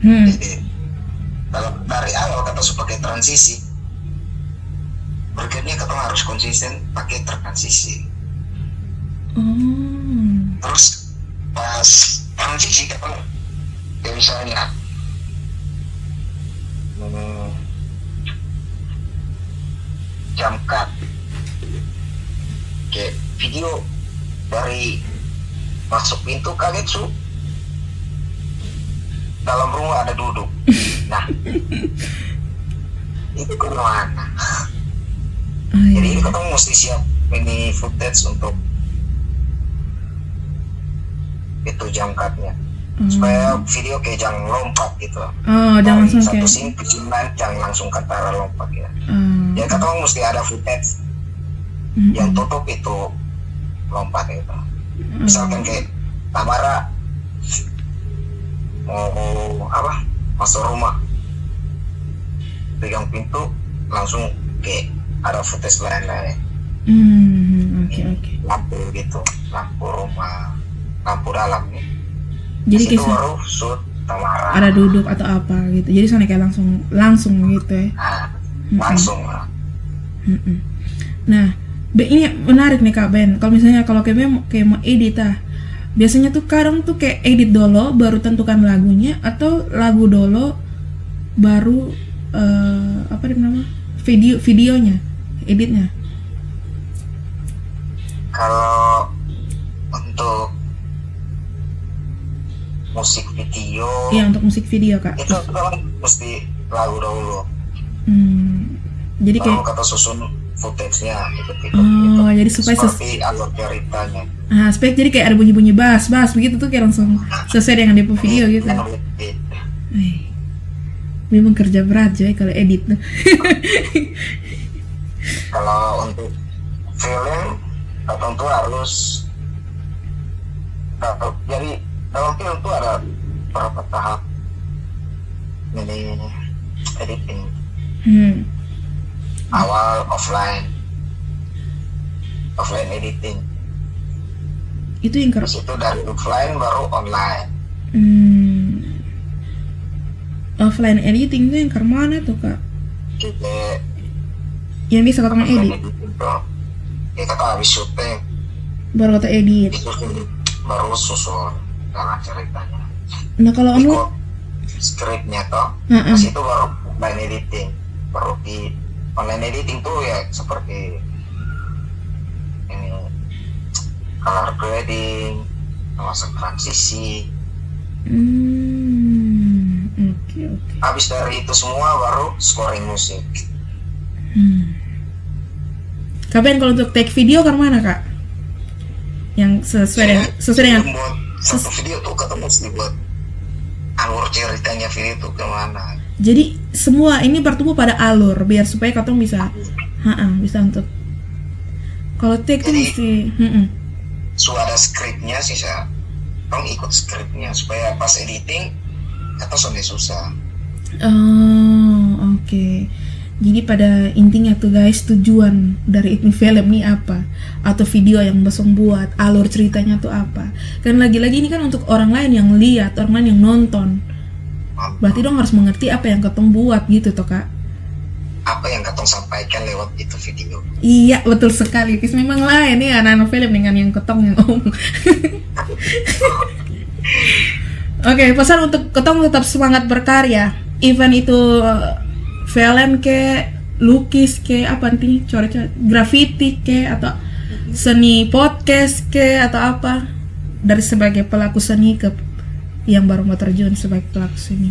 Hmm. 0.01 0.25
jadi 0.25 0.57
kalau 1.53 1.77
dari 1.85 2.09
awal 2.17 2.41
kata 2.41 2.61
pakai 2.73 2.97
transisi 2.97 3.70
berikutnya 5.35 5.75
kita 5.79 5.95
harus 5.95 6.21
konsisten 6.27 6.83
pakai 6.91 7.23
transisi. 7.23 8.07
Oh. 9.31 10.59
terus 10.59 11.15
pas 11.55 11.87
transisi 12.35 12.91
kita 12.91 13.15
ya 14.03 14.11
misalnya 14.11 14.67
hmm, 16.99 17.47
jam 20.35 20.59
cut 20.67 20.91
kayak 22.91 23.15
video 23.39 23.79
dari 24.51 24.99
masuk 25.87 26.19
pintu 26.27 26.51
kaget 26.59 26.87
su. 26.87 27.03
Dalam 29.41 29.73
rumah 29.73 30.05
ada 30.05 30.13
duduk. 30.13 30.45
Nah 31.07 31.25
itu 33.41 33.53
ke 33.55 33.67
mana 33.71 34.27
Oh, 35.71 35.79
jadi 35.79 36.03
iya. 36.03 36.13
ini 36.19 36.21
kita 36.21 36.39
mesti 36.51 36.73
siap 36.75 37.01
ini 37.31 37.71
footage 37.71 38.19
untuk 38.27 38.55
itu 41.63 41.85
jam 41.93 42.11
cutnya 42.11 42.53
supaya 43.09 43.57
video 43.65 43.97
kayak 44.03 44.19
jangan 44.19 44.43
lompat 44.45 44.91
gitu 45.01 45.17
oh 45.23 45.77
jangan 45.81 46.05
langsung 46.05 46.21
satu 46.21 46.37
kayak 46.37 46.49
scene 46.51 46.71
ke 46.75 46.83
jangan 47.39 47.57
langsung 47.57 47.87
ke 47.89 47.97
antara 47.97 48.29
lompat 48.35 48.69
ya 48.75 48.89
oh. 49.09 49.57
ya 49.57 49.65
kita 49.65 49.85
mesti 50.03 50.19
ada 50.21 50.41
footage 50.45 51.01
Mm-mm. 51.97 52.13
yang 52.13 52.29
tutup 52.35 52.67
itu 52.67 52.97
lompat 53.89 54.27
gitu 54.29 54.57
Mm. 55.01 55.25
misalkan 55.25 55.65
kayak 55.65 55.89
Tamara 56.29 56.85
mau 58.85 59.65
apa 59.71 60.05
masuk 60.37 60.61
rumah 60.61 60.99
pegang 62.77 63.09
pintu 63.09 63.49
langsung 63.89 64.29
kayak 64.61 64.93
ada 65.21 65.39
footage 65.45 65.79
lain-lain. 65.81 66.37
Hmm, 66.81 67.85
oke 67.85 68.01
oke. 68.17 68.31
lampu 68.41 68.77
gitu 68.97 69.21
lampu 69.53 69.85
rumah 69.85 70.57
lampu 71.05 71.29
dalam 71.29 71.69
nih. 71.69 71.85
Jadi 72.65 72.83
kayak 72.97 73.05
baru 73.05 73.37
shoot 73.45 73.81
ada 74.51 74.69
duduk 74.73 75.05
atau 75.07 75.25
apa 75.39 75.57
gitu. 75.71 75.89
Jadi 75.93 76.05
sana 76.09 76.25
kayak 76.25 76.49
langsung 76.49 76.83
langsung 76.89 77.37
gitu 77.53 77.69
ya. 77.71 77.87
Nah, 77.93 78.27
langsung 78.91 79.19
lah. 79.23 79.45
Nah, 81.29 81.55
Be, 81.91 82.07
ini 82.07 82.23
menarik 82.27 82.79
nih 82.79 82.93
Kak 82.95 83.09
Ben. 83.11 83.37
Kalau 83.37 83.51
misalnya 83.53 83.83
kalau 83.83 84.01
kayak 84.01 84.27
mau 84.27 84.43
kayak 84.47 84.65
mau 84.67 84.79
edit 84.81 85.21
ah, 85.21 85.37
biasanya 85.93 86.31
tuh 86.31 86.43
kadang 86.47 86.81
tuh 86.81 86.95
kayak 86.97 87.21
edit 87.23 87.51
dulu 87.51 87.93
baru 87.93 88.17
tentukan 88.23 88.63
lagunya 88.63 89.19
atau 89.21 89.67
lagu 89.69 90.07
dulu 90.07 90.55
baru 91.37 91.93
eh, 92.33 92.99
apa 93.05 93.23
namanya? 93.31 93.69
Video 94.01 94.41
videonya 94.41 95.10
editnya. 95.43 95.87
kalau 98.31 99.11
untuk 99.89 100.55
musik 102.91 103.27
video 103.29 103.87
Iya 104.09 104.23
untuk 104.25 104.41
musik 104.41 104.63
video 104.65 104.97
Kak. 104.97 105.15
itu 105.15 105.31
kan 105.31 105.73
mesti 105.97 106.31
lagu 106.67 106.95
dahulu 106.97 107.43
Hmm, 108.01 108.81
jadi 109.19 109.37
kayak 109.37 109.61
kata 109.63 109.83
susun 109.83 110.25
footage-nya 110.55 111.13
ikut-ikut 111.37 111.75
Oh, 111.75 111.85
gitu. 111.85 112.21
jadi 112.35 112.49
supaya 112.49 112.75
ses- 112.75 112.93
seperti 112.93 113.19
alur 113.19 113.49
ceritanya 113.51 114.23
ah 114.49 114.69
spek 114.69 114.93
jadi 114.93 115.09
kayak 115.09 115.25
ada 115.27 115.35
bunyi-bunyi 115.35 115.69
bass 115.71 116.07
bass 116.07 116.31
begitu 116.31 116.55
tuh 116.55 116.67
kayak 116.67 116.87
langsung 116.87 117.19
sesuai 117.47 117.75
dengan 117.77 117.95
depo 117.95 118.15
video 118.15 118.47
gitu. 118.47 118.65
Yang 118.65 118.89
lebih- 118.89 119.37
Eh, 119.91 120.15
memang 121.29 121.51
kerja 121.51 121.81
berat 121.81 122.15
ya 122.15 122.31
kalau 122.31 122.49
edit 122.49 122.81
tuh. 122.85 122.95
kalau 125.51 126.07
untuk 126.07 126.31
film 126.95 127.45
tentu 128.07 128.45
harus 128.45 128.93
jadi 131.45 131.71
dalam 132.09 132.31
film 132.35 132.55
itu 132.55 132.69
ada 132.71 132.93
beberapa 133.51 133.81
tahap 133.89 134.19
ini 135.73 136.17
editing 136.97 137.41
Hmm. 138.01 138.41
awal 139.53 140.09
offline 140.09 140.65
offline 142.57 142.89
editing 142.89 143.37
Itu 145.01 145.17
yang 145.17 145.29
terus 145.29 145.53
itu 145.53 145.73
dari 145.77 146.01
offline 146.03 146.57
baru 146.57 146.89
online 146.89 147.47
Hmm. 147.91 148.81
Offline 150.57 150.97
editing 150.97 151.49
tuh 151.49 151.57
yang 151.59 151.69
ke 151.69 151.81
mana 151.81 152.21
tuh 152.21 152.37
kak? 152.37 152.57
jadi 153.17 153.77
Yang 154.91 155.03
bisa 155.07 155.19
tuh 155.23 156.51
ya 157.15 157.23
kata 157.27 157.43
habis 157.55 157.69
syuting 157.69 158.17
baru 158.95 159.19
kata 159.19 159.27
edit. 159.31 159.71
baru 160.67 160.95
susun 160.95 161.53
dengan 161.91 162.19
ceritanya 162.23 162.79
Nah 163.41 163.51
kalau 163.51 163.75
ikut 163.75 164.09
skripnya 164.79 165.43
toh 165.51 165.75
Heeh. 165.91 166.15
Terus 166.15 166.31
itu 166.31 166.41
baru 166.41 166.71
online 166.95 167.19
editing 167.27 167.69
baru 168.11 168.35
di 168.43 168.71
online 169.15 169.43
editing 169.51 169.79
tuh 169.83 169.95
ya 170.03 170.23
seperti 170.31 170.99
ini 172.71 172.91
color 174.23 174.55
grading 174.55 175.43
masuk 175.99 176.31
transisi 176.33 177.29
hmm, 178.07 179.91
oke 179.99 180.39
oke. 180.57 180.73
habis 180.81 181.05
dari 181.11 181.43
itu 181.43 181.53
semua 181.53 181.89
baru 181.99 182.27
scoring 182.39 182.85
musik 182.87 183.21
Hmm. 184.31 184.70
Kak 186.31 186.41
Ben 186.47 186.57
kalau 186.63 186.71
untuk 186.71 186.95
take 186.95 187.11
video 187.11 187.43
ke 187.43 187.51
mana 187.51 187.83
kak? 187.83 188.07
Yang 189.35 189.67
sesuai 189.67 190.05
dengan 190.07 190.27
sesuai 190.39 190.63
dengan 190.63 190.83
satu 191.41 191.69
video 191.81 191.97
tuh 192.05 192.13
kata 192.13 192.37
mesti 192.37 192.69
buat 192.71 192.93
alur 193.97 194.25
ceritanya 194.29 194.87
video 194.93 195.17
tuh 195.17 195.33
ke 195.33 195.45
mana 195.45 195.97
jadi 196.21 196.53
semua 196.69 197.25
ini 197.25 197.41
bertumbuh 197.41 197.73
pada 197.73 197.97
alur 197.97 198.37
biar 198.45 198.61
supaya 198.61 198.93
katong 198.93 199.17
bisa, 199.17 199.49
ha 200.05 200.25
bisa 200.37 200.61
untuk 200.61 200.85
kalau 202.21 202.37
take 202.37 202.61
tuh 202.61 202.69
mesti, 202.69 203.33
ada 204.37 204.77
skripnya 204.77 205.41
sih 205.41 205.57
saya 205.57 205.89
tolong 206.53 206.69
ikut 206.69 206.93
skripnya 206.93 207.49
supaya 207.57 207.97
pas 207.97 208.13
editing 208.21 208.69
kata 209.41 209.57
sonde 209.57 209.81
susah 209.81 210.29
Oh, 210.99 212.35
oke. 212.35 212.91
Jadi 213.41 213.65
pada 213.65 214.13
intinya 214.13 214.53
tuh 214.53 214.69
guys 214.69 215.01
tujuan 215.09 215.73
dari 215.89 216.21
ini 216.21 216.29
film 216.29 216.69
nih 216.69 216.85
apa 216.85 217.25
atau 217.65 217.81
video 217.89 218.21
yang 218.21 218.45
besok 218.45 218.69
buat 218.77 219.09
alur 219.17 219.49
ceritanya 219.49 219.97
tuh 219.97 220.13
apa. 220.13 220.53
Kan 220.85 221.01
lagi-lagi 221.01 221.41
ini 221.41 221.49
kan 221.49 221.65
untuk 221.65 221.89
orang 221.89 222.13
lain 222.13 222.37
yang 222.37 222.53
lihat, 222.61 223.01
orang 223.01 223.17
lain 223.17 223.33
yang 223.33 223.41
nonton. 223.41 223.97
Berarti 225.01 225.25
dong 225.25 225.41
harus 225.41 225.57
mengerti 225.57 225.89
apa 225.89 226.05
yang 226.05 226.21
ketong 226.21 226.53
buat 226.53 226.85
gitu 226.85 227.09
toh 227.13 227.25
kak. 227.25 227.49
apa 228.41 228.65
yang 228.73 228.81
katong 228.81 229.05
sampaikan 229.05 229.61
lewat 229.69 229.93
itu 230.01 230.17
video 230.17 230.65
Iya 230.81 231.21
betul 231.21 231.53
sekali. 231.53 232.01
Kis 232.01 232.17
memang 232.17 232.41
lain 232.41 232.81
nih 232.81 232.89
anak-anak 232.97 233.29
film 233.29 233.53
dengan 233.53 233.77
yang 233.77 233.93
ketong 233.93 234.21
yang 234.25 234.37
om. 234.41 234.65
Oke, 238.01 238.33
pesan 238.33 238.65
untuk 238.65 238.89
ketong 238.89 239.21
tetap 239.21 239.45
semangat 239.45 239.85
berkarya. 239.85 240.57
Event 240.81 241.13
itu 241.13 241.37
film 242.51 242.99
ke, 242.99 243.47
lukis 243.79 244.43
ke, 244.43 244.67
apa 244.67 244.91
nih, 244.91 245.23
coret-coret, 245.23 245.71
graffiti 245.87 246.59
ke, 246.59 246.83
atau 246.83 247.15
seni 247.71 248.27
podcast 248.27 249.07
ke, 249.07 249.39
atau 249.39 249.59
apa. 249.59 250.11
Dari 250.61 250.83
sebagai 250.83 251.25
pelaku 251.25 251.57
seni 251.57 251.97
ke 251.97 252.13
yang 252.85 253.09
baru 253.09 253.25
mau 253.25 253.39
terjun 253.39 253.73
sebagai 253.73 254.05
pelaku 254.13 254.37
seni. 254.37 254.69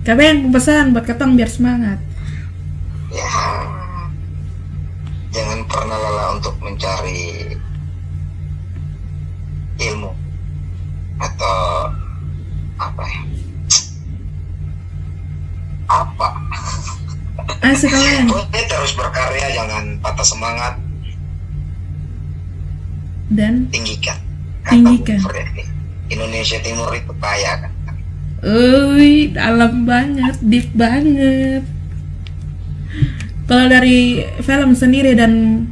Kalian 0.00 0.48
pesan 0.48 0.96
buat 0.96 1.04
ketong 1.04 1.36
biar 1.36 1.50
semangat. 1.52 2.00
ya 3.10 3.26
jangan 5.34 5.66
pernah 5.66 5.98
lelah 5.98 6.28
untuk 6.38 6.54
mencari 6.62 7.58
ilmu 9.82 10.14
atau 11.18 11.90
apa 12.78 13.02
ya 13.02 13.22
apa 15.90 16.28
Asik 17.66 17.90
kalian. 17.90 18.30
pokoknya 18.30 18.62
terus 18.70 18.94
berkarya 18.94 19.50
jangan 19.50 19.98
patah 19.98 20.26
semangat 20.26 20.78
Dan 23.30 23.66
tinggikan 23.74 24.18
Tinggikan. 24.60 25.18
Kata 25.18 25.26
Bu 25.26 25.30
Freddy. 25.34 25.64
Indonesia 26.10 26.58
Timur 26.62 26.90
itu 26.94 27.10
kaya 27.18 27.64
kan 27.64 27.72
Uy, 28.40 29.36
dalam 29.36 29.84
banget, 29.84 30.40
deep 30.40 30.72
banget. 30.72 31.60
Kalau 33.44 33.68
dari 33.68 34.24
film 34.40 34.72
sendiri 34.72 35.12
dan 35.12 35.66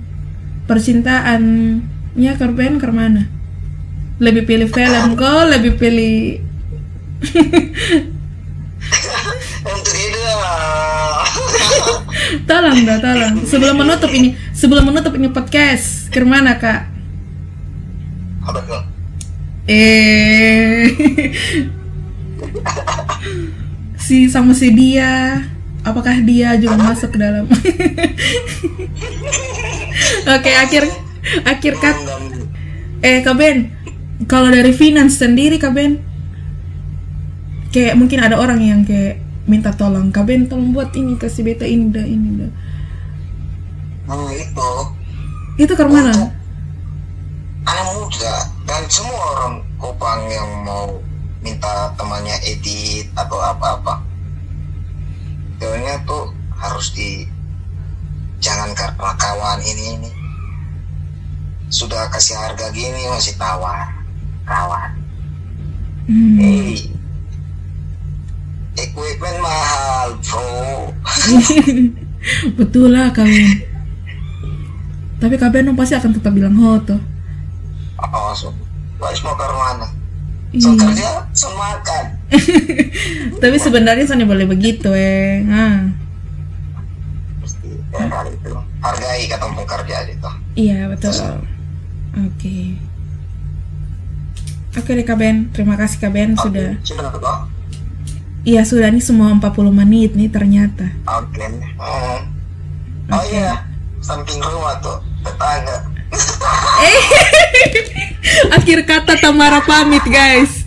percintaannya 0.68 2.32
Karben 2.36 2.76
ke 2.76 2.92
mana? 2.92 3.24
Lebih 4.20 4.44
pilih 4.44 4.68
film 4.68 5.14
kok, 5.20 5.48
lebih 5.48 5.80
pilih 5.80 6.44
untuk 9.72 9.94
itu 9.96 10.20
ah. 10.28 11.24
Tolong 12.48 12.78
dah, 12.84 12.98
tolong. 13.00 13.34
Sebelum 13.44 13.76
menutup 13.78 14.10
ini, 14.12 14.34
sebelum 14.52 14.84
menutup 14.88 15.12
ini 15.16 15.28
podcast, 15.32 16.12
ke 16.12 16.20
mana 16.24 16.56
kak? 16.58 16.88
apa 18.48 18.88
Eh, 19.68 20.88
si 24.08 24.24
sama 24.32 24.56
si 24.56 24.72
dia, 24.72 25.44
apakah 25.84 26.24
dia 26.24 26.56
juga 26.56 26.80
masuk 26.80 27.12
ke 27.12 27.18
dalam? 27.20 27.44
Oke, 30.34 30.50
akhir 30.56 30.88
akhir 31.44 31.72
kat. 31.84 31.96
Eh, 33.04 33.20
Kak 33.20 33.36
Ben, 33.36 33.68
kalau 34.24 34.48
dari 34.48 34.72
finance 34.72 35.20
sendiri, 35.20 35.60
Kak 35.60 35.76
Ben, 35.76 36.00
kayak 37.68 38.00
mungkin 38.00 38.24
ada 38.24 38.40
orang 38.40 38.64
yang 38.64 38.80
kayak 38.88 39.27
minta 39.48 39.70
tolong, 39.72 40.12
Kak 40.12 40.24
Ben, 40.28 40.46
tolong 40.46 40.70
buat 40.76 40.92
ini 40.94 41.16
kasih 41.16 41.42
beta 41.42 41.64
ini 41.64 41.88
dah 41.90 42.04
ini 42.06 42.28
dah. 42.40 42.52
nah 44.08 44.30
itu 44.32 44.70
Itu 45.58 45.72
ke 45.74 45.84
mana? 45.84 46.14
anak 47.68 47.86
muda 47.92 48.34
dan 48.64 48.82
semua 48.88 49.20
orang 49.36 49.54
Kupang 49.76 50.24
yang 50.32 50.48
mau 50.64 50.88
minta 51.44 51.92
temannya 52.00 52.34
edit 52.42 53.12
atau 53.14 53.38
apa-apa 53.38 54.00
Sebenarnya 55.58 56.00
tuh 56.08 56.32
harus 56.56 56.94
di 56.94 57.26
jangan 58.38 58.70
karena 58.72 59.12
kawan 59.18 59.60
ini 59.62 59.84
ini 59.98 60.10
sudah 61.68 62.08
kasih 62.08 62.38
harga 62.38 62.72
gini 62.72 63.04
masih 63.12 63.34
tawar 63.36 63.92
kawan 64.46 64.94
Hmm. 66.08 66.40
hey 66.40 66.88
equipment 68.98 69.38
mahal 69.38 70.08
bro 70.20 70.90
Betul 72.58 72.92
lah, 72.92 73.14
Ben. 73.14 73.62
Tapi 75.18 75.34
dong 75.64 75.74
pasti 75.74 75.94
akan 75.94 76.12
tetap 76.12 76.30
bilang 76.30 76.54
ho 76.54 76.78
toh. 76.78 76.98
oh 77.98 78.30
so 78.32 78.50
Wais 78.98 79.22
mau 79.22 79.34
ke 79.34 79.46
mana 79.46 79.86
so 80.54 80.70
Iya. 80.70 80.80
kerja 80.80 81.10
so 81.30 81.48
makan 81.54 82.04
Tapi 83.42 83.56
sebenarnya 83.56 84.04
Sony 84.04 84.22
boleh 84.22 84.46
begitu 84.46 84.90
eh. 84.90 85.42
Nah. 85.42 85.90
mesti 87.38 87.68
ya 87.90 88.06
kali 88.06 88.30
itu 88.32 88.50
hargai 88.78 89.22
kata 89.26 89.44
pekerja 89.54 89.96
itu 90.06 90.30
Iya 90.56 90.90
betul. 90.90 91.14
Oke. 92.18 92.58
Oke 94.74 94.90
deh 94.92 95.02
Kak 95.02 95.18
Ben, 95.18 95.50
terima 95.50 95.74
kasih 95.74 95.98
Kak 95.98 96.10
Ben 96.10 96.34
sudah. 96.34 96.78
sudah 96.82 97.10
kok 97.10 97.57
Iya 98.46 98.62
sudah 98.64 98.88
nih 98.90 99.02
semua 99.02 99.34
40 99.34 99.42
menit 99.74 100.14
nih 100.14 100.30
ternyata. 100.30 100.86
oke 101.04 101.46
Hmm. 101.78 102.18
oh 103.08 103.24
iya 103.32 103.64
samping 103.98 104.38
rumah 104.40 104.78
tuh 104.78 104.98
tetangga 105.24 105.76
Akhir 108.56 108.80
kata 108.88 109.20
Tamara 109.20 109.60
pamit 109.60 110.00
guys. 110.08 110.57